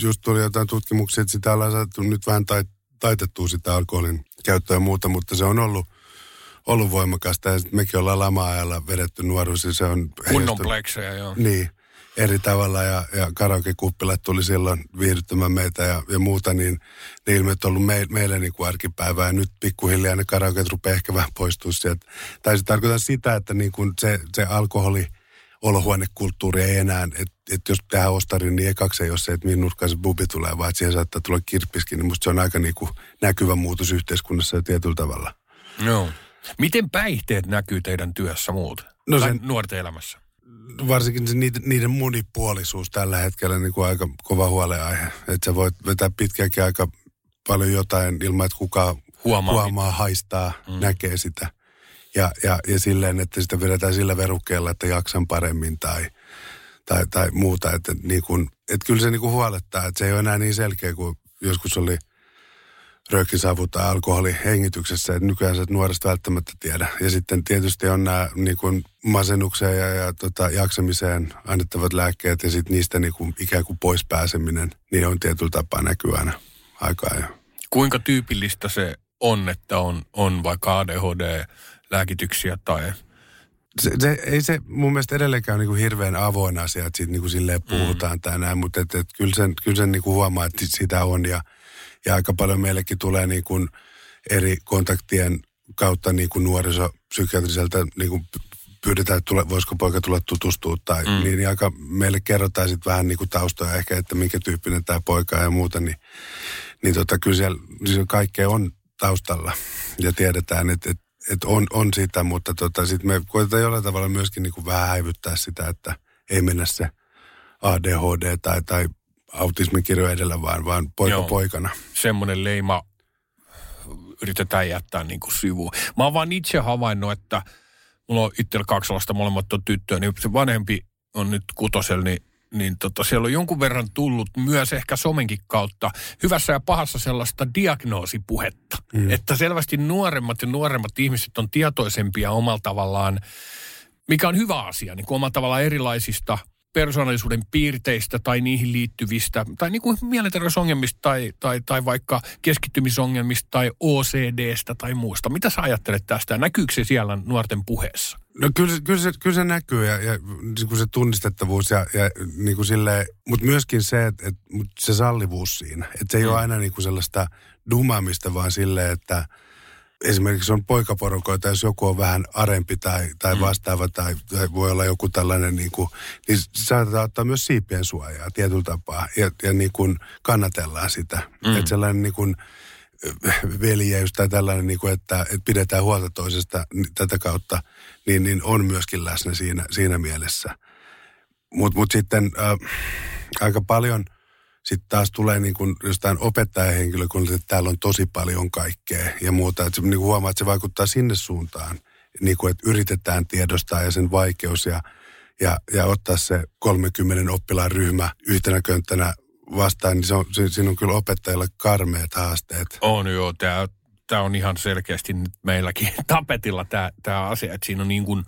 [0.02, 2.68] just tuli jotain tutkimuksia, että sitä ollaan saatu nyt vähän tait,
[3.00, 5.86] taitettua sitä alkoholin käyttöä ja muuta, mutta se on ollut,
[6.66, 7.50] ollut voimakasta.
[7.50, 10.10] Ja mekin ollaan lama-ajalla vedetty nuoruus ja se on...
[10.32, 10.58] Kunnon
[11.18, 11.34] joo.
[11.38, 11.70] Niin,
[12.18, 16.80] eri tavalla ja, ja karaoke-kuppilat tuli silloin viihdyttämään meitä ja, ja muuta, niin
[17.28, 19.28] ne ilmeet on ollut me, meille niin kuin arkipäivää.
[19.28, 22.06] Ja nyt pikkuhiljaa ne karaokeet rupeaa ehkä vähän poistua sieltä.
[22.42, 25.08] Tai se tarkoittaa sitä, että niin kuin se, se alkoholi
[25.68, 29.62] olohuonekulttuuri ei enää, että et jos tehdään ostarin, niin ekaksi ei ole se, että mihin
[29.62, 32.60] nurkkaan se bubi tulee, vaan että siihen saattaa tulla kirppiskin, niin musta se on aika
[32.60, 32.90] niinku
[33.22, 35.34] näkyvä muutos yhteiskunnassa ja tietyllä tavalla.
[35.86, 36.10] Joo.
[36.60, 38.86] Miten päihteet näkyy teidän työssä muuten?
[39.10, 40.18] No sen, nuorten elämässä?
[40.88, 45.06] Varsinkin se, niiden, niiden monipuolisuus tällä hetkellä niin kuin aika kova huoleaihe.
[45.06, 46.88] Että sä voit vetää pitkäänkin aika
[47.48, 50.74] paljon jotain ilman, että kukaan huomaa, huomaa haistaa, mm.
[50.74, 51.57] näkee sitä
[52.16, 56.08] ja, ja, ja silleen, että sitä vedetään sillä verukkeella, että jaksan paremmin tai,
[56.86, 57.72] tai, tai muuta.
[57.72, 60.56] Että, niin kun, että kyllä se niin kuin huolettaa, että se ei ole enää niin
[60.56, 61.98] selkeä kuin joskus oli
[63.12, 66.88] röökisavu tai alkoholi hengityksessä, että nykyään sä nuoresta välttämättä tiedä.
[67.02, 72.52] Ja sitten tietysti on nämä niin kuin masennukseen ja, ja tota, jaksamiseen annettavat lääkkeet ja
[72.52, 76.32] sitten niistä niin kuin ikään kuin pois pääseminen, niin on tietyllä tapaa näkyy aina
[76.82, 77.38] aikaa jo.
[77.70, 81.46] Kuinka tyypillistä se on, että on, on vaikka ADHD
[81.92, 82.94] lääkityksiä tai...
[83.82, 87.22] Se, se, ei se mun mielestä edelleenkään niin kuin hirveän avoin asia, että siitä niin
[87.22, 87.78] kuin silleen mm.
[87.78, 88.22] puhutaan mm.
[88.22, 91.42] tänään, mutta et, et, kyllä sen, kyllä sen niin kuin huomaa, että sitä on ja,
[92.06, 93.70] ja aika paljon meillekin tulee niin kuin
[94.30, 95.40] eri kontaktien
[95.76, 98.26] kautta niin kuin nuorisopsykiatriselta niin kuin
[98.84, 101.24] pyydetään, että tule, voisiko poika tulla tutustua tai mm.
[101.24, 105.00] niin, niin aika meille kerrotaan sitten vähän niin kuin taustoja ehkä, että minkä tyyppinen tämä
[105.06, 105.96] poika ja muuta, niin,
[106.84, 109.52] niin tota, kyllä siellä, siellä kaikkea on taustalla
[110.00, 114.10] ja tiedetään, että, että että on, on sitä, mutta tota, sitten me koitetaan jollain tavalla
[114.10, 115.96] myöskin niin kuin vähän häivyttää sitä, että
[116.30, 116.90] ei mennä se
[117.62, 118.86] ADHD tai, tai
[119.34, 121.70] autismikirjo edellä, vaan, vaan poika Joo, poikana.
[121.94, 122.84] Semmoinen leima
[124.22, 125.72] yritetään jättää niin kuin sivuun.
[125.98, 127.42] Mä oon vaan itse havainnut, että
[128.10, 130.80] mulla on itsellä kaksi lasta, molemmat on tyttöjä, niin se vanhempi
[131.14, 135.92] on nyt kutosella, niin niin tota, siellä on jonkun verran tullut myös ehkä somenkin kautta
[136.24, 138.78] hyvässä ja pahassa sellaista diagnoosipuhetta.
[138.94, 139.12] Mm.
[139.12, 143.20] Että selvästi nuoremmat ja nuoremmat ihmiset on tietoisempia omalla tavallaan,
[144.08, 146.38] mikä on hyvä asia, niin kuin omalla tavallaan erilaisista
[146.78, 153.72] persoonallisuuden piirteistä tai niihin liittyvistä, tai niin kuin mielenterveysongelmista tai, tai, tai vaikka keskittymisongelmista tai
[153.80, 155.30] OCDstä tai muusta.
[155.30, 156.38] Mitä sä ajattelet tästä?
[156.38, 158.18] Näkyykö se siellä nuorten puheessa?
[158.42, 162.10] No kyllä, kyllä, se, kyllä se näkyy ja, ja niin kuin se tunnistettavuus ja, ja
[162.36, 164.42] niin kuin silleen, mutta myöskin se, että, että
[164.80, 165.86] se sallivuus siinä.
[165.86, 166.30] Että se ei mm.
[166.30, 167.28] ole aina niin kuin sellaista
[167.72, 169.26] dumaamista, vaan silleen, että,
[170.04, 173.42] esimerkiksi on poikaporukoita, jos joku on vähän arempi tai, tai mm.
[173.42, 175.90] vastaava tai, tai voi olla joku tällainen, niin, kuin,
[176.28, 181.22] niin saattaa ottaa myös siipien suojaa tietyllä tapaa ja, ja niin kuin kannatellaan sitä.
[181.46, 181.58] Mm.
[181.58, 182.36] Että sellainen niin kuin,
[183.62, 187.60] veljeys tai tällainen, niin kuin, että, että pidetään huolta toisesta tätä kautta,
[188.08, 190.58] niin, niin on myöskin läsnä siinä, siinä mielessä.
[191.54, 192.70] Mutta mut sitten äh,
[193.42, 194.06] aika paljon–
[194.68, 199.66] sitten taas tulee niin kuin jostain opettajahenkilökunnalta, että täällä on tosi paljon kaikkea ja muuta.
[199.66, 201.80] Että niin huomaa, että se vaikuttaa sinne suuntaan,
[202.22, 204.82] niin kuin, että yritetään tiedostaa ja sen vaikeus ja,
[205.42, 209.14] ja, ja ottaa se 30 oppilaan ryhmä yhtenä könttänä
[209.56, 212.68] vastaan, niin se on, siinä on kyllä opettajille karmeat haasteet.
[212.82, 213.68] On joo, tämä,
[214.08, 218.26] tämä on ihan selkeästi nyt meilläkin tapetilla tämä, tämä asia, että siinä on niin kuin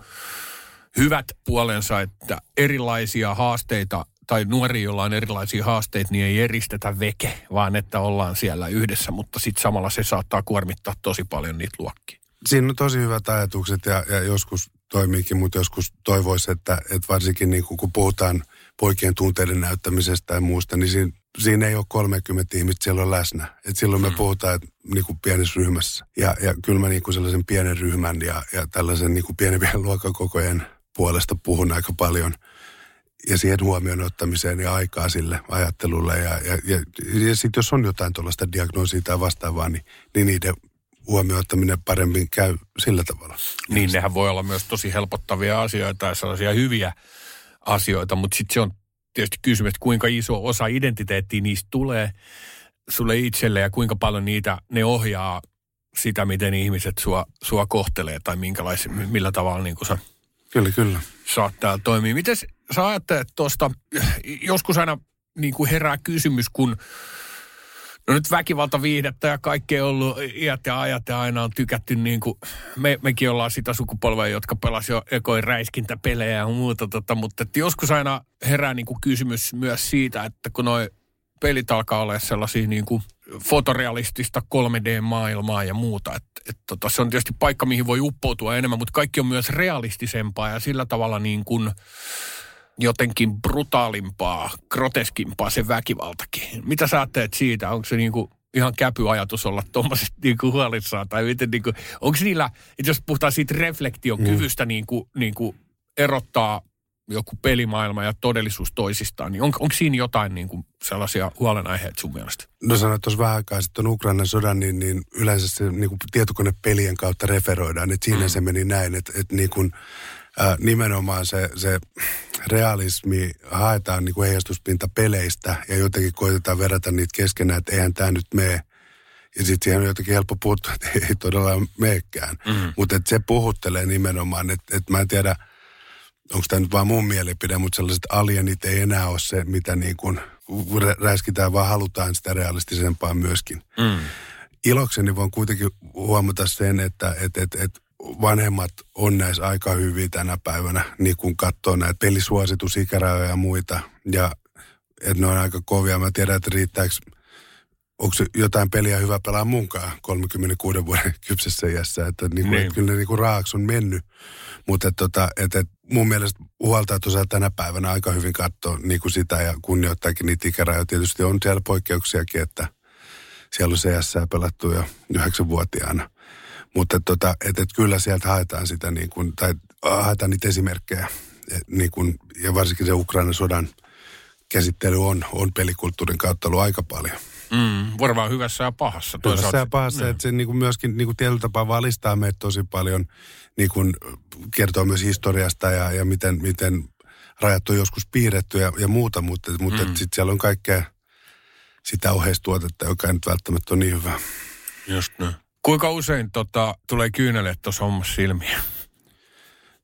[0.98, 7.42] hyvät puolensa, että erilaisia haasteita tai nuori, jolla on erilaisia haasteita, niin ei eristetä veke,
[7.54, 12.20] vaan että ollaan siellä yhdessä, mutta sitten samalla se saattaa kuormittaa tosi paljon niitä luokkia.
[12.48, 17.50] Siinä on tosi hyvät ajatukset ja, ja joskus toimiikin, mutta joskus toivoisi, että, että varsinkin
[17.50, 18.44] niin kun puhutaan
[18.80, 23.58] poikien tunteiden näyttämisestä ja muusta, niin siinä, siinä ei ole 30 ihmistä siellä on läsnä.
[23.66, 24.16] Et silloin me mm.
[24.16, 26.06] puhutaan että, niin kuin pienessä ryhmässä.
[26.18, 29.82] Ja, ja kyllä mä niin kuin sellaisen pienen ryhmän ja, ja tällaisen niin kuin pienempien
[29.84, 30.64] luokkakokojen
[30.98, 32.34] puolesta puhun aika paljon–
[33.28, 36.20] ja siihen huomioon ottamiseen ja aikaa sille ajattelulle.
[36.20, 36.82] Ja, ja, ja,
[37.28, 40.54] ja sitten jos on jotain tuollaista diagnoosia tai vastaavaa, niin, niin niiden
[41.08, 43.36] huomioon ottaminen paremmin käy sillä tavalla.
[43.70, 46.94] Niin, nehän voi olla myös tosi helpottavia asioita ja sellaisia hyviä
[47.66, 48.72] asioita, mutta sitten se on
[49.14, 52.12] tietysti kysymys, että kuinka iso osa identiteettiä niistä tulee
[52.90, 55.42] sulle itselle ja kuinka paljon niitä ne ohjaa
[55.98, 58.36] sitä, miten ihmiset sua, sua kohtelee tai
[59.10, 59.98] millä tavalla niin sä
[60.50, 61.00] Kyllä, kyllä.
[61.26, 62.16] Saat täällä toimia.
[62.16, 62.36] Miten
[62.76, 63.72] sä ajattelet tuosta,
[64.42, 64.98] joskus aina
[65.38, 66.78] niin kuin herää kysymys, kun
[68.10, 72.20] No nyt väkivaltaviihdettä ja kaikki on ollut iät ja ajat ja aina on tykätty niin
[72.20, 72.38] kuin,
[72.76, 77.60] me, mekin ollaan sitä sukupolvea, jotka pelasi jo ekoin räiskintäpelejä ja muuta, tota, mutta että
[77.60, 80.90] joskus aina herää niin kuin kysymys myös siitä, että kun noi
[81.42, 83.02] pelit alkaa olla sellaisia niin kuin
[83.44, 86.16] fotorealistista 3D-maailmaa ja muuta.
[86.16, 89.50] Et, et tota, se on tietysti paikka, mihin voi uppoutua enemmän, mutta kaikki on myös
[89.50, 91.72] realistisempaa ja sillä tavalla niin kuin
[92.80, 96.64] jotenkin brutaalimpaa, groteskimpaa se väkivaltakin.
[96.66, 97.70] Mitä sä ajattelet siitä?
[97.70, 101.10] Onko se niin kuin ihan käpyajatus olla tuommoisesta niin kuin huolissaan?
[101.10, 102.50] Tai miten niin kuin, onko niillä,
[102.88, 104.68] jos puhutaan siitä reflektiokyvystä mm.
[104.68, 105.56] niin kuin, niin kuin
[105.98, 106.62] erottaa
[107.10, 112.14] joku pelimaailma ja todellisuus toisistaan, niin on, onko siinä jotain niin kuin sellaisia huolenaiheita sun
[112.14, 112.46] mielestä?
[112.64, 116.98] No sanoit tuossa vähän aikaa sitten Ukrainan sodan, niin, niin yleensä se niin kuin tietokonepelien
[116.98, 118.30] kautta referoidaan, että siinä mm.
[118.30, 119.72] se meni näin, että, että niin kuin,
[120.42, 121.80] äh, nimenomaan se, se
[122.48, 128.12] realismi haetaan niin kuin heijastuspinta peleistä ja jotenkin koitetaan verrata niitä keskenään, että eihän tämä
[128.12, 128.64] nyt mene.
[129.38, 132.36] Ja sitten siihen on jotenkin helppo puuttua, että ei todella meekään.
[132.46, 132.74] Mm.
[132.78, 135.36] Mutta se puhuttelee nimenomaan, että, että mä en tiedä–
[136.34, 139.98] onko tämä nyt vaan mun mielipide, mutta sellaiset alienit ei enää ole se, mitä niin
[139.98, 140.22] kuin
[141.02, 143.64] räiskitään, vaan halutaan sitä realistisempaa myöskin.
[143.78, 144.00] Mm.
[144.66, 150.38] Ilokseni voin kuitenkin huomata sen, että et, et, et vanhemmat on näissä aika hyviä tänä
[150.44, 153.80] päivänä, niin kun katsoo näitä pelisuositusikärajoja ja muita.
[154.12, 154.32] Ja
[155.02, 156.00] että ne on aika kovia.
[156.00, 156.94] Mä tiedän, että riittääkö,
[158.00, 162.08] onko jotain peliä hyvä pelaa munkaan 36 vuoden kypsessä iässä.
[162.08, 162.74] Että niin kuin, niin.
[162.74, 164.06] kyllä ne niin kuin raaksi on mennyt.
[164.68, 169.00] Mutta tota, et, et mun mielestä huolta, että osaa tänä päivänä aika hyvin katsoa niin
[169.00, 170.86] kuin sitä ja kunnioittaakin niitä ikärajoja.
[170.86, 172.68] Tietysti on siellä poikkeuksiakin, että
[173.54, 174.86] siellä on CS pelattu jo
[175.16, 176.10] yhdeksänvuotiaana.
[176.76, 181.08] Mutta tota, et, et kyllä sieltä haetaan sitä niin kuin, tai haetaan niitä esimerkkejä.
[181.52, 183.70] Et, niin kuin, ja varsinkin se Ukrainan sodan
[184.50, 187.18] käsittely on, on pelikulttuurin kautta ollut aika paljon.
[187.52, 189.18] Mm, varmaan hyvässä ja pahassa.
[189.18, 189.42] Toisaalta.
[189.42, 190.12] Hyvässä ja pahassa, niin.
[190.12, 193.06] että se niin kuin myöskin niin kuin tietyllä tapaa valistaa meitä tosi paljon,
[193.58, 193.94] niin kuin
[194.56, 196.84] kertoo myös historiasta ja, ja miten, miten
[197.42, 199.88] rajat on joskus piirretty ja, ja muuta, mutta, mutta mm.
[199.88, 200.84] sitten siellä on kaikkea
[201.86, 204.20] sitä oheistuotetta, joka ei nyt välttämättä ole niin hyvä.
[204.88, 205.36] Just näin.
[205.62, 208.60] Kuinka usein tota, tulee kyyneleet tuossa hommassa silmiä?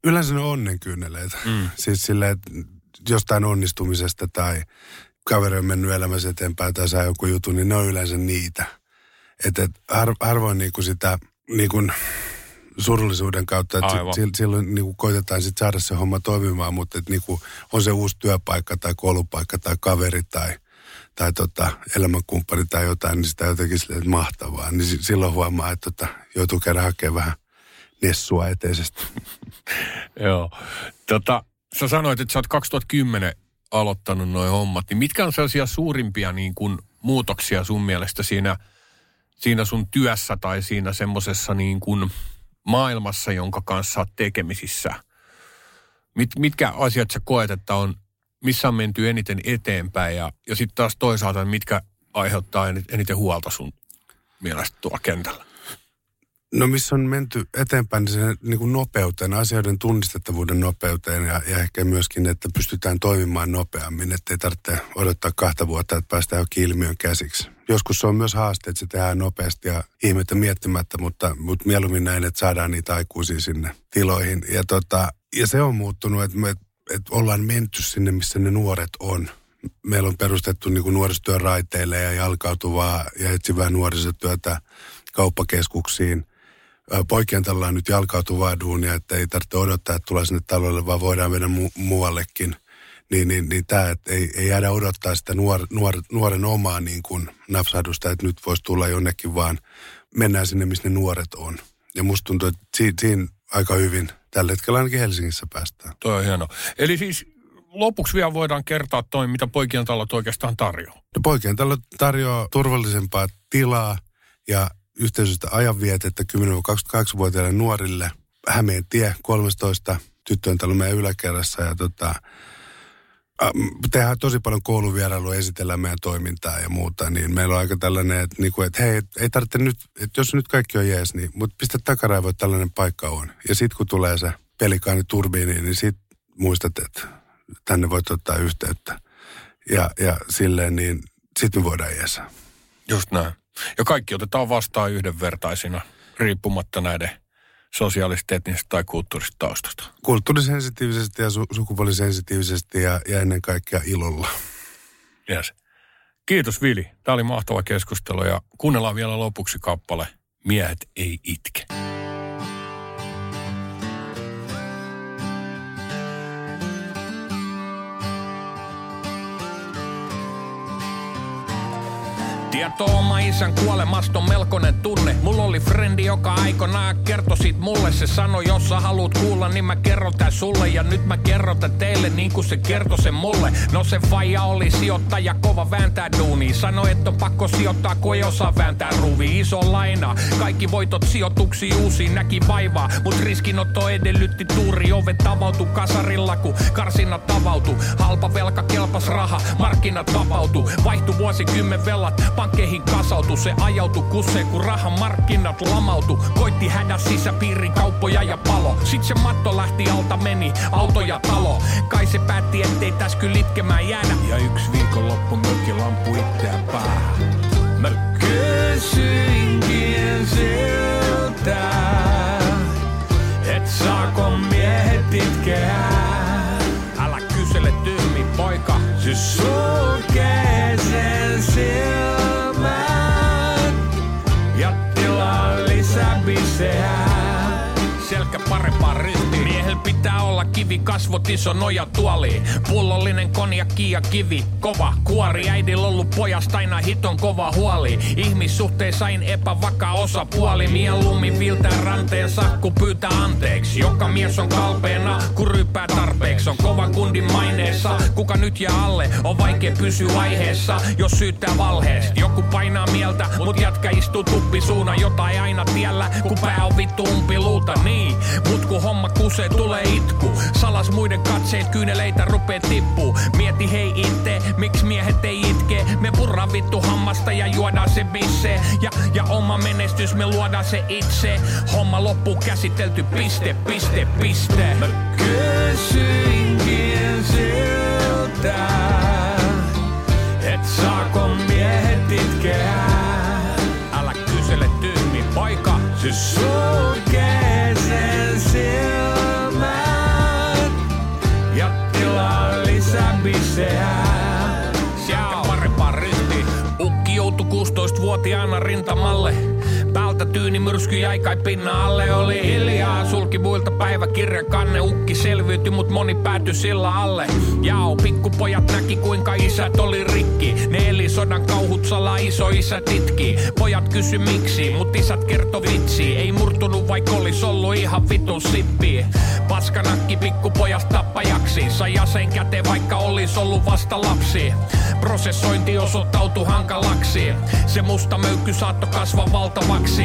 [0.04, 1.38] Yleensä ne on onnenkyyneleitä.
[1.46, 1.70] Mm.
[1.78, 2.52] Siis silleen, että
[3.10, 4.62] jostain onnistumisesta tai
[5.26, 8.66] kaveri on mennyt elämässä eteenpäin tai saa joku juttu, niin ne on yleensä niitä.
[9.46, 11.18] Että et har, harvoin niinku sitä
[11.50, 11.84] niinku
[12.78, 17.40] surullisuuden kautta, että silloin niinku koitetaan sit saada se homma toimimaan, mutta et niinku
[17.74, 20.58] on se uusi työpaikka tai koulupaikka tai kaveri tai,
[21.16, 24.72] tai tota, elämänkumppani tai jotain, niin sitä jotenkin silleen, että mahtavaa.
[24.72, 27.34] Niin silloin huomaa, että tota, joutuu käydä hakemaan vähän
[28.02, 29.02] nessua eteisestä.
[30.20, 30.52] Joo.
[31.08, 31.44] Tota,
[31.80, 33.36] sä sanoit, että sä oot 2010
[33.72, 38.58] aloittanut noin hommat, niin mitkä on sellaisia suurimpia niin kuin muutoksia sun mielestä siinä
[39.36, 42.12] siinä sun työssä tai siinä semmoisessa niin kuin
[42.64, 44.90] maailmassa, jonka kanssa oot tekemisissä?
[46.16, 47.94] Mit, mitkä asiat sä koet, että on,
[48.44, 51.82] missä on menty eniten eteenpäin ja, ja sitten taas toisaalta, mitkä
[52.14, 53.74] aiheuttaa eniten huolta sun
[54.40, 55.46] mielestä tuolla kentällä?
[56.56, 61.58] No missä on menty eteenpäin, niin sen niin kuin nopeuteen, asioiden tunnistettavuuden nopeuteen ja, ja
[61.58, 66.64] ehkä myöskin, että pystytään toimimaan nopeammin, että ei tarvitse odottaa kahta vuotta, että päästään jo
[66.64, 67.50] ilmiön käsiksi.
[67.70, 72.04] Joskus se on myös haaste, että se tehdään nopeasti ja ihmettä miettimättä, mutta, mutta mieluummin
[72.04, 74.42] näin, että saadaan niitä aikuisia sinne tiloihin.
[74.52, 76.56] Ja, tota, ja se on muuttunut, että me
[76.94, 79.30] että ollaan menty sinne, missä ne nuoret on.
[79.86, 84.62] Meillä on perustettu niin nuorisotyön raiteille ja jalkautuvaa ja etsivää nuorisotyötä
[85.14, 86.26] kauppakeskuksiin–
[87.08, 91.00] poikien tällä on nyt jalkautuvaa duunia, että ei tarvitse odottaa, että tulee sinne talolle, vaan
[91.00, 92.56] voidaan mennä mu- muuallekin.
[93.12, 97.04] Niin, niin, niin tämä, että ei, ei jäädä odottaa sitä nuor, nuor, nuoren omaa niin
[97.04, 99.60] kuin napsahdusta, että nyt voisi tulla jonnekin, vaan
[100.16, 101.58] mennään sinne, missä ne nuoret on.
[101.96, 105.96] Ja musta tuntuu, että siinä, siinä aika hyvin tällä hetkellä ainakin Helsingissä päästään.
[106.00, 106.48] Toi on hieno.
[106.78, 107.26] Eli siis
[107.68, 110.98] lopuksi vielä voidaan kertoa toi, mitä poikien talot oikeastaan tarjoaa.
[111.16, 113.98] No poikien talot tarjoaa turvallisempaa tilaa
[114.48, 114.70] ja
[115.00, 118.12] yhteisöstä ajanvietettä 10-28-vuotiaille nuorille.
[118.48, 119.96] Hämeen tie 13
[120.28, 122.16] tyttöjen talo meidän yläkerrassa ja tota,
[123.92, 128.36] tehdään tosi paljon kouluvierailua, esitellään meidän toimintaa ja muuta, niin meillä on aika tällainen, että,
[128.42, 131.56] niin kuin, että hei, ei tarvitse nyt, että jos nyt kaikki on jees, niin, mutta
[131.60, 133.32] pistä takaraivoa, että tällainen paikka on.
[133.48, 135.98] Ja sitten kun tulee se pelikaani turbiini, niin sit
[136.38, 137.02] muistat, että
[137.66, 139.00] tänne voit ottaa yhteyttä.
[139.70, 141.04] Ja, ja silleen, niin
[141.40, 142.22] sitten me voidaan jees.
[142.90, 143.34] Just näin.
[143.78, 145.82] Ja kaikki otetaan vastaan yhdenvertaisina,
[146.20, 147.10] riippumatta näiden
[147.76, 149.84] sosiaalisesti, etnisestä tai kulttuurista taustasta.
[150.04, 154.28] Kulttuurisensitiivisesti ja su- sukupuolisensitiivisesti ja, ja ennen kaikkea ilolla.
[155.30, 155.54] Yes.
[156.26, 156.88] Kiitos Vili.
[157.04, 160.08] Tämä oli mahtava keskustelu ja kuunnellaan vielä lopuksi kappale
[160.46, 161.66] Miehet ei itke.
[172.56, 175.16] Tieto oma isän kuolemasta on melkoinen tunne.
[175.22, 177.92] Mulla oli frendi, joka aikanaan kertoi sit mulle.
[177.92, 180.68] Se sanoi, jos sä haluat kuulla, niin mä kerron tää sulle.
[180.68, 183.54] Ja nyt mä kerron tää teille, niin kuin se kertoi sen mulle.
[183.72, 186.54] No se faija oli sijoittaja, kova vääntää duuni.
[186.54, 189.40] Sanoi, että on pakko sijoittaa, kun ei osaa vääntää ruuvi.
[189.40, 192.90] Iso laina, kaikki voitot sijoituksi uusiin näki vaivaa.
[193.04, 197.76] Mut riskinotto edellytti tuuri, ovet avautu kasarilla, kun karsinat avautu.
[198.00, 200.70] Halpa velka, kelpas raha, markkinat vapautu.
[200.84, 206.26] Vaihtu vuosikymmen velat, pankkeihin kasautu, se ajautu kuseen, kun rahan markkinat lamautu.
[206.40, 208.78] Koitti hädä sisäpiirin kauppoja ja palo.
[208.84, 211.62] Sit se matto lähti alta meni, auto ja talo.
[211.88, 214.16] Kai se päätti, ettei täs kyllä itkemään jäädä.
[214.30, 217.16] Ja yksi viikonloppu mökki lampu itseään päähän.
[217.78, 217.90] Mä
[218.20, 221.70] kysyinkin siltä,
[223.56, 225.76] et saako miehet itkeä.
[227.00, 232.15] Älä kysele tyhmi poika, se sulkee sen silmän.
[238.66, 238.95] prepara.
[239.76, 242.42] Miehellä pitää olla kivi kasvot iso noja tuoli.
[242.68, 245.50] Pullollinen konjakki ja kivi, kova kuori.
[245.50, 248.00] Äidillä ollut pojasta aina hiton kova huoli.
[248.18, 250.68] Ihmissuhteissain epävakaa osapuoli.
[250.68, 253.80] Mieluummin viltää ranteensa, kun pyytää anteeksi.
[253.80, 256.50] Joka mies on kalpeena, kun ryppää tarpeeksi.
[256.50, 259.10] On kova kundin maineessa, kuka nyt jää alle.
[259.24, 262.20] On vaikea pysyä aiheessa, jos syyttää valheesta.
[262.20, 264.96] Joku painaa mieltä, mut jatka istuu tuppisuuna.
[264.96, 267.74] Jotain aina tiellä, kun pää on vittu umpiluuta.
[267.84, 268.16] Niin,
[268.50, 270.32] mut kun homma kusee, tulee itku.
[270.54, 273.18] Salas muiden katseet, kyyneleitä rupee tippuu.
[273.38, 275.86] Mieti hei itse, miksi miehet ei itke.
[276.00, 278.62] Me purra vittu hammasta ja juodaan se bisse.
[278.82, 281.40] Ja, ja oma menestys, me luodaan se itse.
[281.74, 284.76] Homma loppuu käsitelty, piste, piste, piste.
[284.80, 284.88] Mä
[285.18, 288.56] kysyinkin siltä,
[308.26, 309.34] 16-vuotiaana rintamalle.
[309.94, 312.14] Päältä tyyni myrsky jäi kai pinnan alle.
[312.14, 317.28] Oli hiljaa, sulki muilta päiväkirjan kanne, ukki selviytyi, mut moni päätyi sillä alle.
[317.62, 320.56] Jao, pikkupojat näki kuinka isät oli rikki.
[320.70, 323.36] Ne eli sodan kauhut salaa, iso isä titki.
[323.60, 326.16] Pojat kysy miksi, mut isät kerto vitsi.
[326.16, 329.06] Ei murtunut vaikka olis ollut ihan vitun sippi.
[329.48, 331.66] Paskanakki pikkupojasta tappajaksi.
[331.70, 334.54] Sai aseen käteen vaikka olis ollut vasta lapsi.
[335.02, 337.34] Prosessointi osoittautui hankalaksi.
[337.68, 340.04] Se musta möykky saatto kasvaa valtavaksi.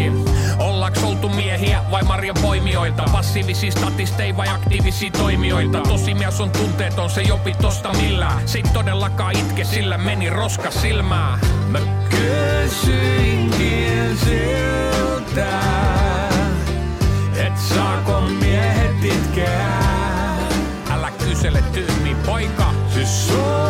[0.59, 3.05] Ollaanko oltu miehiä vai marjan poimijoita?
[3.13, 5.81] Passiivisia statisteja vai aktiivisia toimijoita?
[5.81, 8.49] Tosi mies on tunteeton, se jopi tosta millään.
[8.49, 11.39] Se ei todellakaan itke, sillä meni roska silmää.
[11.69, 11.79] Mä
[12.11, 13.49] kysyinkin
[14.19, 15.61] siltä,
[17.37, 19.79] et saako miehet itkeä?
[20.91, 23.70] Älä kysele tyhmi poika, se sulkee